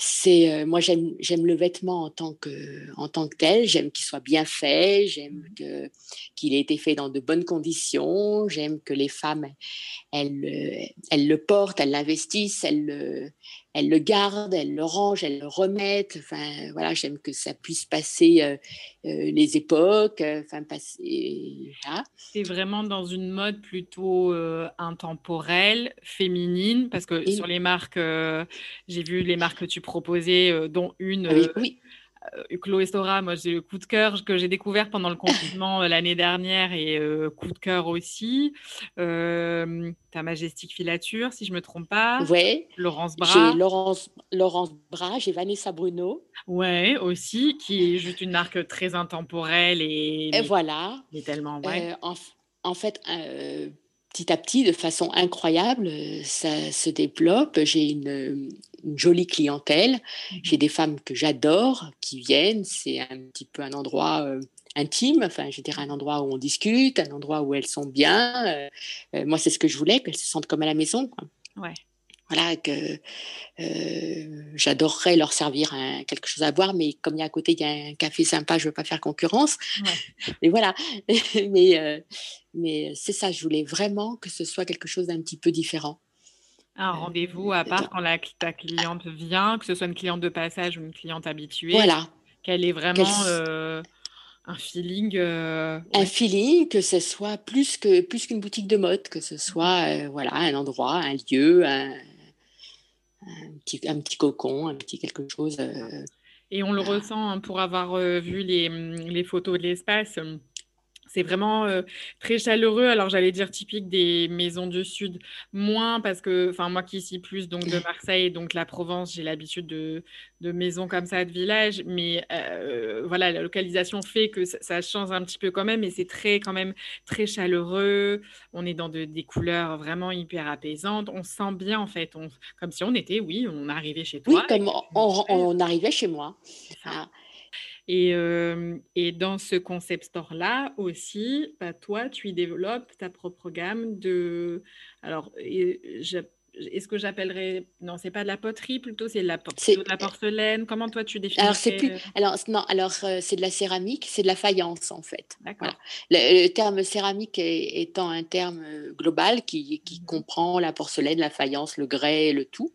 [0.01, 2.49] c'est euh, moi j'aime j'aime le vêtement en tant que
[2.95, 3.67] en tant que tel.
[3.67, 5.07] J'aime qu'il soit bien fait.
[5.07, 5.53] J'aime mmh.
[5.57, 5.89] que
[6.35, 8.47] qu'il ait été fait dans de bonnes conditions.
[8.47, 9.45] J'aime que les femmes
[10.13, 13.29] elles elles le portent elles l'investissent elles le
[13.73, 17.85] elles le gardent elles le rangent elles le remettent enfin voilà j'aime que ça puisse
[17.85, 18.57] passer euh,
[19.05, 21.71] euh, les époques enfin passer
[22.15, 24.33] c'est vraiment dans une mode plutôt
[24.77, 27.99] intemporelle féminine parce que sur les marques
[28.87, 31.27] j'ai vu les marques que tu proposé, euh, dont une.
[31.27, 31.79] Ah oui.
[32.25, 35.15] Euh, euh, Chloé Stora, moi j'ai le coup de cœur que j'ai découvert pendant le
[35.55, 36.99] confinement l'année dernière et
[37.37, 38.53] coup de cœur aussi.
[38.95, 42.23] ta majestique filature, si je me trompe pas.
[42.29, 42.65] Oui.
[42.77, 43.51] Laurence Bras.
[43.51, 46.25] J'ai Laurence, Laurence Bras, j'ai Vanessa Bruno.
[46.47, 50.31] Ouais, aussi, qui est juste une marque très intemporelle et.
[50.33, 51.03] et voilà.
[51.13, 51.95] Mais tellement, ouais.
[52.01, 52.15] en,
[52.63, 52.99] en, fait,
[54.19, 55.89] petit à petit, de façon incroyable,
[56.23, 57.59] ça se développe.
[57.63, 58.49] J'ai une,
[58.95, 59.99] jolie clientèle.
[60.31, 60.39] Mhm.
[60.43, 62.63] J'ai des femmes que j'adore qui viennent.
[62.65, 64.41] C'est un petit peu un endroit euh,
[64.75, 68.45] intime, enfin, je dirais un endroit où on discute, un endroit où elles sont bien.
[68.47, 68.69] Euh,
[69.15, 71.07] euh, moi, c'est ce que je voulais, qu'elles se sentent comme à la maison.
[71.07, 71.27] Quoi.
[71.57, 71.73] Ouais
[72.29, 72.99] voilà, que
[73.59, 75.73] euh, j'adorerais leur servir
[76.07, 77.95] quelque chose à boire, mais comme il y a à côté, il y a un
[77.95, 79.57] café sympa, je ne veux pas faire concurrence.
[80.41, 80.75] mais voilà,
[81.49, 81.99] mais, euh,
[82.53, 85.99] mais c'est ça, je voulais vraiment que ce soit quelque chose d'un petit peu différent.
[86.75, 90.29] Un rendez-vous à part quand la, ta cliente vient, que ce soit une cliente de
[90.29, 91.73] passage ou une cliente habituée.
[91.73, 92.07] Voilà.
[92.41, 93.83] Qu'elle est vraiment euh,
[94.45, 95.17] un feeling.
[95.17, 100.07] Un feeling, que ce soit plus que plus qu'une boutique de mode, que ce soit
[100.07, 101.93] voilà un endroit, un lieu, un,
[103.21, 105.57] un petit, un petit cocon, un petit quelque chose.
[105.59, 106.05] Euh,
[106.51, 110.17] et on le ressent hein, pour avoir euh, vu les, les, photos de l'espace.
[111.09, 111.67] C'est vraiment
[112.19, 112.85] très chaleureux.
[112.85, 115.19] Alors, j'allais dire typique des maisons du Sud,
[115.51, 119.23] moins parce que, enfin, moi qui suis plus donc de Marseille, donc la Provence, j'ai
[119.23, 120.03] l'habitude de,
[120.41, 121.83] de, maisons comme ça, de villages.
[121.85, 122.25] Mais
[123.05, 125.83] voilà, la localisation fait que ça, change un petit peu quand même.
[125.83, 126.73] Et c'est très, quand même,
[127.05, 128.21] très chaleureux.
[128.53, 131.09] On est dans des couleurs vraiment hyper apaisantes.
[131.09, 134.33] On sent bien, en fait, on, comme si on était, oui, on arrivait chez toi.
[134.35, 136.37] Oui, comme on, on, arrivait chez moi.
[137.91, 138.13] Et,
[138.95, 144.61] et, dans ce concept store-là aussi, bah, toi, tu y développes ta propre gamme de...
[145.01, 147.65] Alors, est-ce que j'appellerais...
[147.81, 149.37] Non, c'est pas de la poterie, plutôt c'est de, la...
[149.37, 150.65] de la porcelaine?
[150.67, 151.91] Comment toi, tu définis Alors, c'est plus...
[152.13, 155.37] Alors, non, alors c'est de la céramique, c'est de la faïence, en fait.
[155.41, 155.73] D'accord.
[156.11, 158.63] Le, terme céramique étant un terme
[158.97, 162.71] global qui, qui mmh comprend la porcelaine, la faïence, le grès, le tout.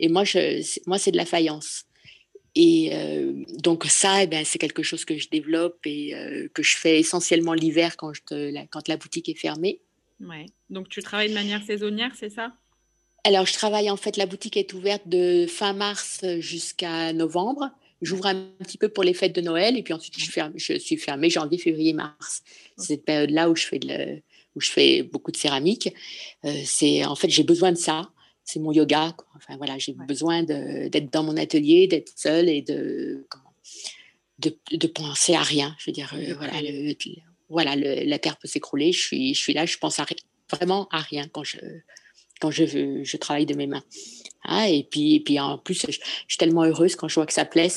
[0.00, 1.84] Et moi, je, moi c'est de la faïence.
[2.54, 6.62] Et euh, donc ça, eh ben, c'est quelque chose que je développe et euh, que
[6.62, 9.80] je fais essentiellement l'hiver quand, la, quand la boutique est fermée.
[10.20, 10.46] Ouais.
[10.68, 12.52] Donc tu travailles de manière saisonnière, c'est ça?
[13.24, 17.70] Alors je travaille en fait, la boutique est ouverte de fin mars jusqu'à novembre.
[18.02, 20.78] J'ouvre un petit peu pour les fêtes de Noël et puis ensuite je, ferme, je
[20.78, 22.42] suis fermée janvier, février, mars.
[22.78, 24.22] C'est cette période-là où je fais de
[24.56, 25.94] où je fais beaucoup de céramike.
[26.44, 28.10] Euh, c'est en fait j'ai besoin de ça
[28.50, 29.14] c'est mon yoga.
[29.36, 33.26] Enfin voilà, j'ai besoin d'être dans mon atelier, d'être seule et de,
[34.38, 35.74] de, penser à rien.
[35.78, 36.54] Je veux dire, euh, voilà,
[37.48, 38.92] voilà la terre peut s'écrouler.
[38.92, 40.00] Je suis, je suis là, je pense
[40.50, 41.58] vraiment à rien quand je
[42.40, 43.84] quand je, je travaille de mes mains.
[44.44, 47.34] Ah, et puis, et puis en plus, je, suis tellement heureuse quand je vois que
[47.34, 47.68] ça plaît.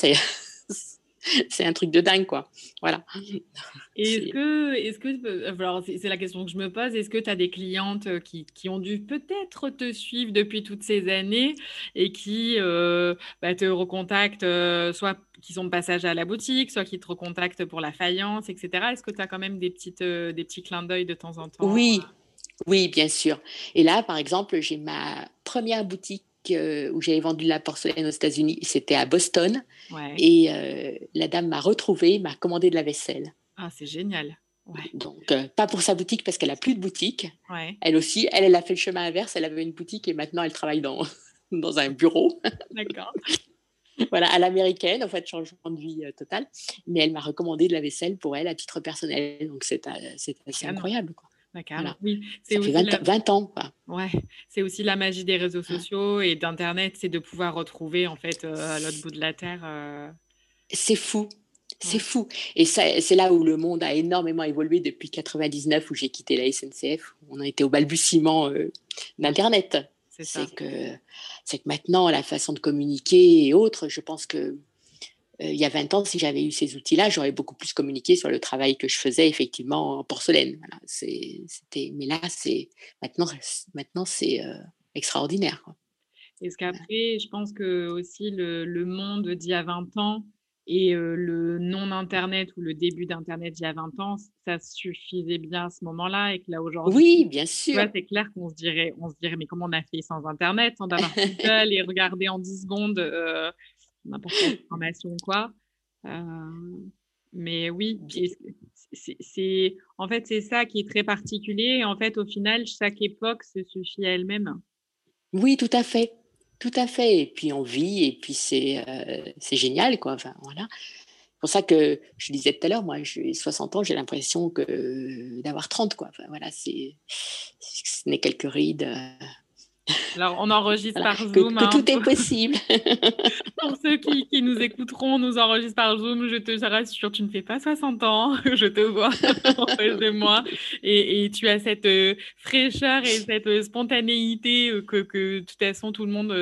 [1.48, 2.50] c'est un truc de dingue, quoi.
[2.80, 3.04] Voilà.
[3.96, 7.30] Est-ce que, est-ce que, alors c'est la question que je me pose, est-ce que tu
[7.30, 11.54] as des clientes euh, qui, qui ont dû peut-être te suivre depuis toutes ces années
[11.94, 16.72] et qui euh, bah, te recontactent, euh, soit qui sont de passage à la boutique,
[16.72, 18.86] soit qui te recontactent pour la faïence, etc.
[18.92, 21.48] Est-ce que tu as quand même des, petites, des petits clins d'œil de temps en
[21.48, 21.72] temps?
[21.72, 22.00] Oui,
[22.66, 23.40] oui, bien sûr.
[23.74, 28.10] Et là, par exemple, j'ai ma première boutique où j'avais vendu de la porcelaine aux
[28.10, 28.58] États-Unis.
[28.62, 29.62] C'était à Boston.
[30.18, 33.34] Et euh, la dame m'a retrouvée, m'a commandé de la vaisselle.
[33.56, 34.38] Ah, c'est génial.
[34.94, 37.30] Donc, euh, pas pour sa boutique parce qu'elle a plus de boutique.
[37.80, 39.36] Elle aussi, elle, elle a fait le chemin inverse.
[39.36, 41.02] Elle avait une boutique et maintenant elle travaille dans,
[41.52, 42.40] dans un bureau.
[42.70, 43.12] D'accord.
[44.10, 46.46] voilà, à l'américaine, en fait, changement de vie euh, total.
[46.86, 49.48] Mais elle m'a recommandé de la vaisselle pour elle à titre personnel.
[49.48, 51.12] Donc, c'est assez incroyable.
[51.14, 51.28] Quoi.
[51.54, 51.96] D'accord.
[52.02, 53.46] Oui, c'est aussi 20, ans.
[53.46, 53.72] Quoi.
[53.86, 54.10] Ouais,
[54.48, 58.44] c'est aussi la magie des réseaux sociaux et d'Internet, c'est de pouvoir retrouver en fait
[58.44, 59.60] euh, à l'autre bout de la terre.
[59.64, 60.10] Euh.
[60.68, 61.28] C'est fou.
[61.78, 62.28] C'est fou.
[62.56, 66.50] Et c'est là où le monde a énormément évolué depuis 99, où j'ai quitté la
[66.50, 67.14] SNCF.
[67.28, 68.72] On a été au balbutiement euh,
[69.18, 69.78] d'Internet.
[70.10, 74.56] C'est que, que maintenant, la façon de communiquer et autres, je pense que
[75.40, 78.28] il y a 20 ans, si j'avais eu ces outils-là, j'aurais beaucoup plus communiqué sur
[78.28, 80.60] le travail que je faisais effectivement en porcelaine.
[80.86, 82.68] c'était, mais là, c'est
[83.02, 83.26] maintenant,
[83.74, 84.54] maintenant c'est euh,
[84.94, 85.64] extraordinaire.
[86.40, 90.24] Est-ce qu'après, je pense que aussi le, le monde d'il y a 20 ans
[90.66, 94.16] et euh, le non-Internet ou le début d'Internet d'il y a 20 ans,
[94.46, 97.78] ça suffisait bien à ce moment-là et que là aujourd'hui, oui, bien sûr.
[97.92, 100.74] c'est clair qu'on se dirait, on se dirait, mais comment on a fait sans Internet,
[100.78, 102.98] sans avoir Google et regarder en 10 secondes
[104.04, 105.52] n'importe quelle information quoi.
[106.06, 106.78] Euh,
[107.32, 108.00] mais oui,
[108.92, 111.78] c'est en fait c'est ça qui est très particulier.
[111.80, 114.60] Et en fait, au final, chaque époque se suffit à elle-même.
[115.32, 116.12] Oui, tout à fait,
[116.58, 117.18] tout à fait.
[117.18, 120.12] Et puis on vit, et puis c'est euh, c'est génial, quoi.
[120.12, 120.68] Enfin, voilà.
[120.70, 124.48] C'est pour ça que je disais tout à l'heure, moi, j'ai 60 ans, j'ai l'impression
[124.48, 126.08] que d'avoir 30, quoi.
[126.08, 126.96] Enfin, voilà, c'est
[127.58, 128.84] ce n'est quelques rides.
[128.84, 129.26] Euh,
[130.16, 131.32] alors, on enregistre par Zoom.
[131.32, 131.68] Que, hein.
[131.70, 132.54] tout est possible.
[133.58, 136.28] Pour ceux qui, qui, nous écouteront, nous enregistre par Zoom.
[136.28, 138.34] Je te rassure, tu ne fais pas 60 ans.
[138.54, 139.08] Je te vois
[139.58, 140.44] en face de moi.
[140.82, 145.44] Et, et tu as cette euh, fraîcheur et cette euh, spontanéité euh, que, que, de
[145.44, 146.32] toute façon, tout le monde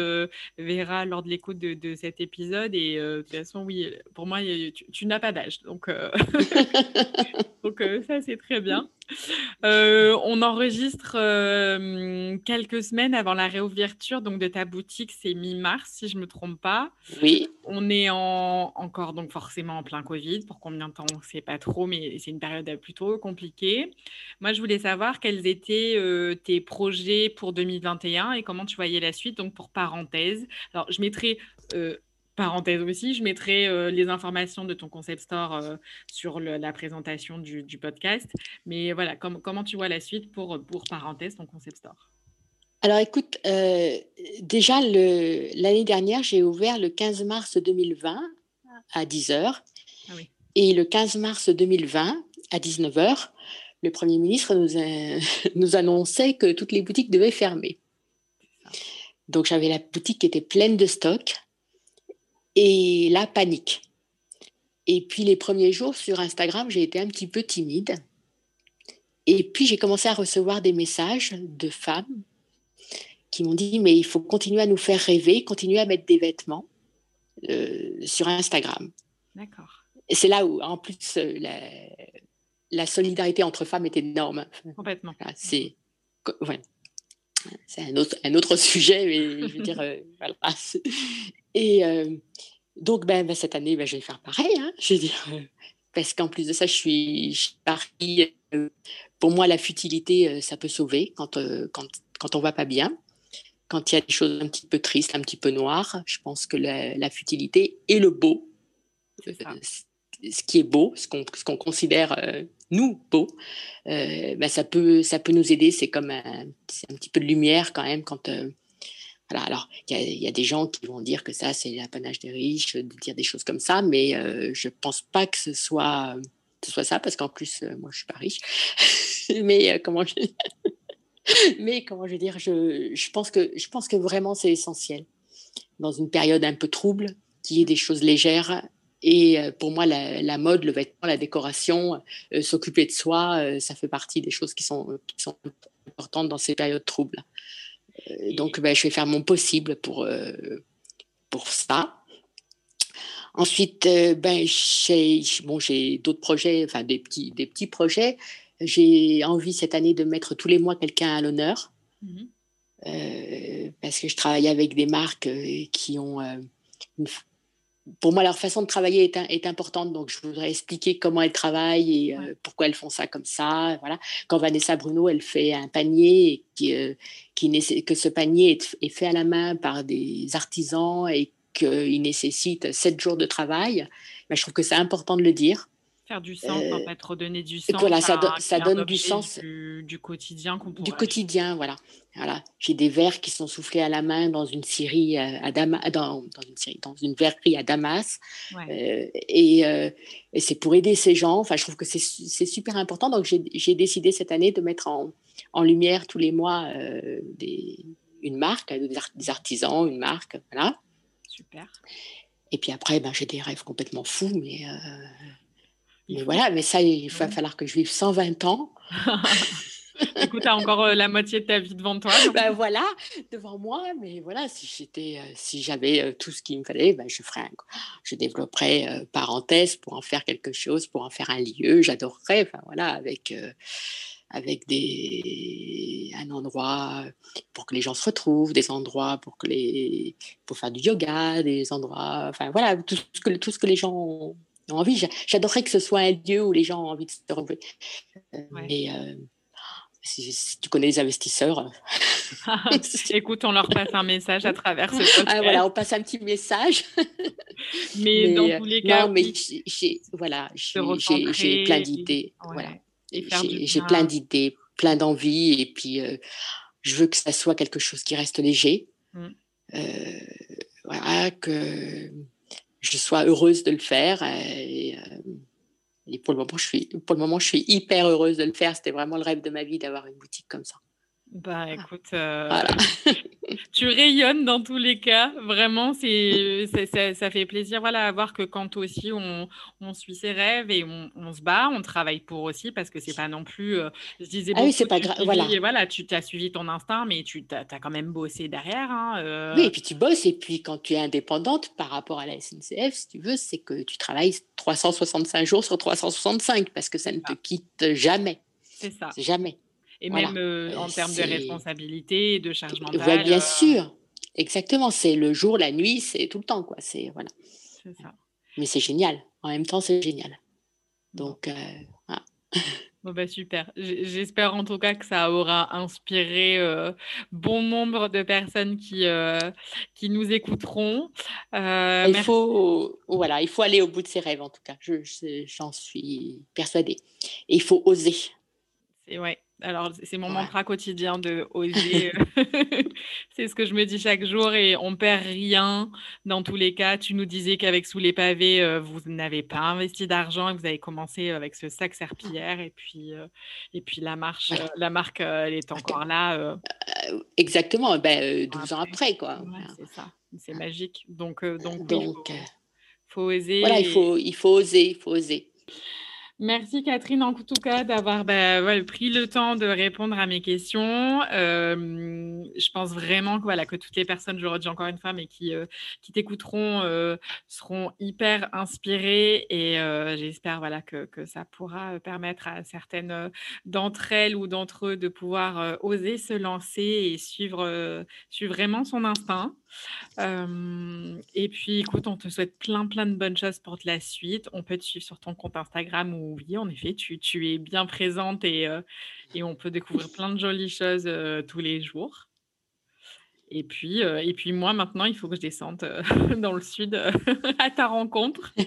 [0.59, 2.75] verra lors de l'écoute de, de, cet épisode.
[2.75, 5.61] Et de toute façon, oui, pour moi, tu, tu n'as pas d'âge.
[5.63, 5.89] Donc,
[7.63, 8.89] donc ça, c'est très bien.
[9.65, 15.89] Euh, on enregistre euh, quelques semaines avant la réouverture donc de ta boutique, c'est mi-mars
[15.93, 16.91] si je me trompe pas.
[17.23, 17.49] Oui.
[17.65, 20.41] On est en, encore donc forcément en plein Covid.
[20.47, 23.93] Pour combien de temps on ne sait pas trop, mais c'est une période plutôt compliquée.
[24.41, 28.99] Moi, je voulais savoir quels étaient euh, tes projets pour 2021 et comment tu voyais
[28.99, 29.37] la suite.
[29.37, 31.39] Donc pour parenthèse, alors je mettrai
[32.37, 35.77] parenthèse aussi, je mettrai euh, les informations de ton concept store euh,
[36.11, 38.31] sur la présentation du, podcast.
[38.67, 42.11] Mais voilà, comment tu vois la suite pour, pour parenthèse, ton concept store?
[42.85, 43.97] Alors écoute, euh,
[44.41, 48.21] déjà l'année dernière, j'ai ouvert le 15 mars 2020
[48.93, 49.55] à 10h.
[50.09, 50.13] Ah
[50.57, 53.29] Et le 15 mars 2020 à 19h,
[53.85, 54.81] le Premier ministre nous,
[55.55, 57.79] nous annonçait que toutes les boutiques devaient fermer.
[59.29, 61.37] Donc j'avais la boutique qui était pleine de stock
[62.55, 63.83] et la panique.
[64.87, 67.97] Et puis les premiers jours sur Instagram, j'ai été un petit peu timide.
[69.27, 72.23] Et puis j'ai commencé à recevoir des messages de femmes
[73.31, 76.19] qui m'ont dit mais il faut continuer à nous faire rêver, continuer à mettre des
[76.19, 76.67] vêtements
[77.49, 78.91] euh, sur Instagram.
[79.35, 79.85] D'accord.
[80.09, 81.39] Et c'est là où en plus euh,
[82.71, 84.47] la, solidarité entre femmes est énorme.
[84.77, 85.15] Complètement.
[85.37, 85.77] c'est
[87.67, 90.35] c'est un autre, un autre sujet, mais je veux dire, euh, voilà.
[91.55, 92.17] Et euh,
[92.77, 94.57] donc, ben, ben, cette année, ben, je vais faire pareil.
[94.59, 95.41] Hein, je veux dire, euh,
[95.95, 98.35] parce qu'en plus de ça, je suis, je partie.
[99.19, 101.39] pour moi, la futilité, ça peut sauver quand,
[101.73, 101.87] quand,
[102.19, 102.97] quand on va pas bien.
[103.69, 106.19] Quand il y a des choses un petit peu tristes, un petit peu noires, je
[106.23, 108.47] pense que la, la futilité et le beau,
[110.31, 112.17] ce qui est beau, ce qu'on considère
[112.73, 113.29] nous beau,
[113.87, 115.71] euh, ben ça peut ça peut nous aider.
[115.71, 118.51] C'est comme un, un, petit peu de lumière quand même quand euh.
[119.35, 122.77] Alors il y, a des gens qui vont dire que ça c'est l'apanage des riches
[122.77, 126.17] de dire des choses comme ça, mais euh, je pense pas que ce soit
[126.63, 128.41] ce soit ça parce qu'en plus moi je suis pas riche.
[129.43, 130.15] mais comment je
[131.59, 135.07] mais comment je veux dire je, je pense que je pense que vraiment c'est essentiel
[135.81, 138.69] dans une période un peu trouble qu'il y ait des choses légères
[139.03, 142.01] et euh, pour moi, la, mode, le vêtement, la décoration,
[142.33, 145.37] euh, s'occuper de soi, euh, ça fait partie des choses qui sont, qui sont
[145.89, 147.23] importantes dans ces périodes troubles.
[148.37, 150.07] donc, ben, je vais faire mon possible pour,
[151.31, 151.97] pour ça.
[153.35, 153.89] Ensuite,
[154.19, 155.59] ben, j'ai bon,
[156.03, 158.17] d'autres projets, enfin des petits, des petits projets.
[158.61, 161.73] J'ai envie cette année de mettre tous les mois quelqu'un à l'honneur.
[162.03, 162.25] Mmh
[163.81, 165.29] parce que je travaille avec des marques
[165.71, 166.21] qui ont
[166.99, 167.07] une,
[168.01, 171.33] pour moi, leur façon de travailler est, est, importante, donc je voudrais expliquer comment elles
[171.33, 173.77] travaillent et euh, pourquoi elles font ça comme ça.
[173.81, 173.99] Voilà.
[174.29, 176.95] Quand Vanessa Bruno, elle fait un panier, qui, euh,
[177.35, 182.73] qui que ce panier est, fait à la main par des artisans et qu'il nécessite
[182.73, 183.89] sept jours de travail,
[184.29, 185.69] ben, je trouve que c'est important de le dire
[186.21, 187.81] du sens, en euh, fait, redonner du sens.
[187.81, 189.39] Voilà, ça, ça donne du sens.
[189.39, 191.77] Du, quotidien qu'on Du quotidien, voilà.
[192.15, 192.43] voilà.
[192.59, 196.23] J'ai des verres qui sont soufflés à la main dans une série à Damas, dans,
[196.23, 198.21] dans, une série, dans une verrerie à Damas.
[198.55, 199.91] Euh, et, euh,
[200.33, 201.39] et c'est pour aider ces gens.
[201.39, 201.99] Enfin, je trouve que c'est
[202.47, 203.11] super important.
[203.11, 205.13] Donc, j'ai décidé cette année de mettre en,
[205.53, 206.69] en lumière tous les mois
[207.39, 207.85] des,
[208.23, 210.39] une marque, des artisans, une marque.
[210.53, 210.79] Voilà.
[211.29, 211.67] Super.
[212.51, 214.67] Et puis après, ben, j'ai des rêves complètement fous, mais
[216.13, 218.73] mais voilà, mais ça, il va falloir que je vive 120 ans.
[220.17, 222.13] Écoute, tu as encore euh, la moitié de ta vie devant toi.
[222.35, 222.85] Ben voilà,
[223.31, 226.93] devant moi, mais voilà, si j'étais, euh, si j'avais euh, tout ce qu'il me fallait,
[226.93, 227.51] ben je ferais,
[228.03, 231.83] je développerais parenthèse pour en faire quelque chose, pour en faire un lieu.
[231.83, 233.35] J'adorerais, enfin voilà, avec
[234.31, 237.05] avec des un endroit
[237.53, 241.43] pour que les gens se retrouvent, des endroits pour que les pour faire du yoga,
[241.43, 244.35] des endroits, enfin voilà, tout ce que tout ce que les gens
[244.75, 245.09] envie.
[245.27, 247.59] J'adorerais que ce soit un lieu où les gens ont envie de se retrouver.
[248.35, 249.15] Euh, mais euh,
[250.03, 251.71] si, tu connais les investisseurs.
[253.11, 255.25] Écoute, on leur passe un message à travers ce podcast.
[255.27, 256.85] Ah, voilà, on passe un petit message.
[257.99, 259.33] mais, dans tous les cas, non, mais
[259.67, 262.35] j'ai voilà, j'ai plein d'idées.
[262.53, 262.71] voilà.
[263.13, 266.17] J'ai plein d'idées, plein d'envies, et puis euh,
[266.81, 268.89] je veux que ça soit quelque chose qui reste léger.
[269.13, 269.29] Mmh.
[270.85, 272.11] voilà, que
[272.83, 274.23] je sois heureuse de le faire.
[274.23, 275.33] Et, euh,
[276.07, 278.53] et, pour, le moment, je suis, pour le moment, je suis hyper heureuse de le
[278.53, 278.77] faire.
[278.77, 280.77] C'était vraiment le rêve de ma vie d'avoir une boutique comme ça.
[281.31, 282.51] Bah écoute, euh,
[283.73, 285.33] tu rayonnes dans tous les cas.
[285.43, 286.67] Vraiment, c'est,
[287.15, 289.49] ça fait plaisir voilà, à voir que quand aussi on,
[289.81, 293.01] on suit ses rêves et on, on, se bat, on travaille pour aussi parce que
[293.01, 293.79] c'est pas non plus.
[293.79, 293.91] Euh,
[294.21, 295.17] je disais, ah oui, c'est pas grave.
[295.25, 295.47] Voilà.
[295.59, 298.91] voilà, tu as suivi ton instinct, mais tu as, quand même bossé derrière.
[298.91, 299.55] Hein, euh.
[299.57, 300.27] Oui, et puis tu bosses.
[300.27, 303.59] Et puis quand tu es indépendante par rapport à la SNCF, si tu veux, c'est
[303.59, 308.41] que tu travailles 365 jours sur 365 parce que ça ne te quitte jamais.
[308.63, 309.11] C'est ça.
[309.17, 309.59] Jamais.
[310.05, 313.23] Et même euh, en termes de responsabilité et de charge mentale.
[313.23, 313.95] bien euh, sûr,
[314.35, 314.91] exactement.
[314.91, 316.77] C'est le jour, la nuit, c'est tout le temps, quoi.
[316.81, 317.31] C'est voilà.
[317.85, 318.13] Ça.
[318.59, 319.17] Mais c'est génial.
[319.43, 320.37] En même temps, c'est génial.
[321.15, 321.55] Donc, euh,
[322.09, 322.23] voilà.
[323.05, 323.69] Bon bah super.
[323.75, 326.61] J'espère en tout cas que ça aura inspiré
[327.33, 329.07] bon nombre de personnes qui,
[329.97, 331.11] qui nous écouteront.
[331.53, 334.77] il faut voilà, il faut aller au bout de ses rêves en tout cas.
[334.79, 336.99] J'en je, suis persuadée.
[337.49, 338.15] Et il faut oser.
[339.05, 342.13] C'est ouais, alors, c'est mon mantra quotidien de oser.
[342.15, 342.25] Euh,
[343.31, 345.91] c'est ce que je me dis chaque jour et on perd rien
[346.25, 346.99] dans tous les cas.
[346.99, 350.67] Tu nous disais qu'avec Sous les pavés, euh, vous n'avez pas investi d'argent et vous
[350.67, 353.27] avez commencé avec ce sac serpillière et puis, euh,
[353.73, 356.59] et puis la, marche, la marque, elle est encore là.
[357.37, 359.43] Exactement, ben, 12 ans après, quoi.
[359.77, 361.05] c'est ça, c'est magique.
[361.09, 362.35] Donc, donc, donc il
[363.09, 363.61] faut, oser.
[363.61, 365.51] Voilà, il, faut, il faut oser, il faut oser.
[366.43, 371.23] Merci Catherine en tout cas d'avoir bah, pris le temps de répondre à mes questions.
[371.31, 375.13] Euh, je pense vraiment que, voilà, que toutes les personnes, je redis encore une fois,
[375.13, 375.67] mais qui, euh,
[376.01, 377.17] qui t'écouteront euh,
[377.47, 379.77] seront hyper inspirées et
[380.19, 383.31] j'espère voilà, que, que, ça pourra permettre à certaines
[383.65, 389.05] d'entre elles ou d'entre eux de pouvoir oser se lancer et suivre, suivre vraiment son
[389.05, 389.55] instinct
[390.19, 394.49] et puis, écoute, on te souhaite plein, plein de bonnes choses pour la suite.
[394.53, 397.59] On peut te suivre sur ton compte Instagram où, oui, en effet, tu, tu es
[397.59, 398.69] bien présente et,
[399.35, 401.11] et on peut découvrir plein de jolies choses
[401.49, 402.29] tous les jours.
[403.51, 405.79] Et puis, et puis, moi, maintenant, il faut que je descende
[406.39, 406.95] dans le sud
[407.59, 408.53] à ta rencontre.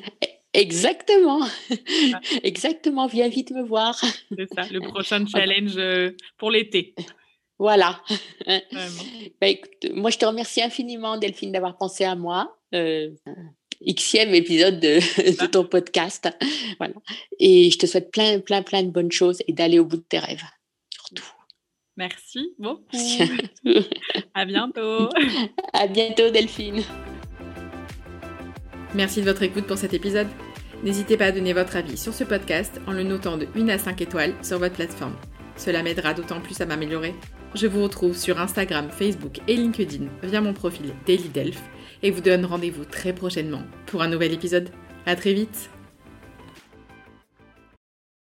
[0.56, 1.46] Exactement.
[2.44, 3.08] Exactement.
[3.08, 3.96] Viens vite me voir.
[3.96, 5.78] C'est ça, le prochain challenge
[6.38, 6.96] pour l'été.
[7.60, 8.02] Voilà.
[9.42, 9.48] Bah,
[9.94, 12.56] moi, je te remercie infiniment, Delphine, d'avoir pensé à moi.
[12.74, 13.10] Euh,
[13.86, 15.00] Xème épisode de,
[15.42, 16.30] de, ton podcast.
[16.78, 16.94] Voilà.
[17.40, 20.06] Et je te souhaite plein, plein, plein de bonnes choses et d'aller au bout de
[20.08, 20.44] tes rêves,
[20.90, 21.26] surtout.
[21.98, 22.98] Merci beaucoup.
[24.34, 25.10] à bientôt.
[25.74, 26.84] À bientôt, Delphine.
[28.94, 30.28] Merci de votre écoute pour cet épisode.
[30.84, 33.78] N'hésitez pas à donner votre avis sur ce podcast en le notant de 1 à
[33.78, 35.16] 5 étoiles sur votre plateforme.
[35.58, 37.16] Cela m'aidera d'autant plus à m'améliorer.
[37.54, 41.62] Je vous retrouve sur Instagram, Facebook et LinkedIn via mon profil Daily Delph
[42.04, 44.70] et vous donne rendez-vous très prochainement pour un nouvel épisode.
[45.06, 45.70] À très vite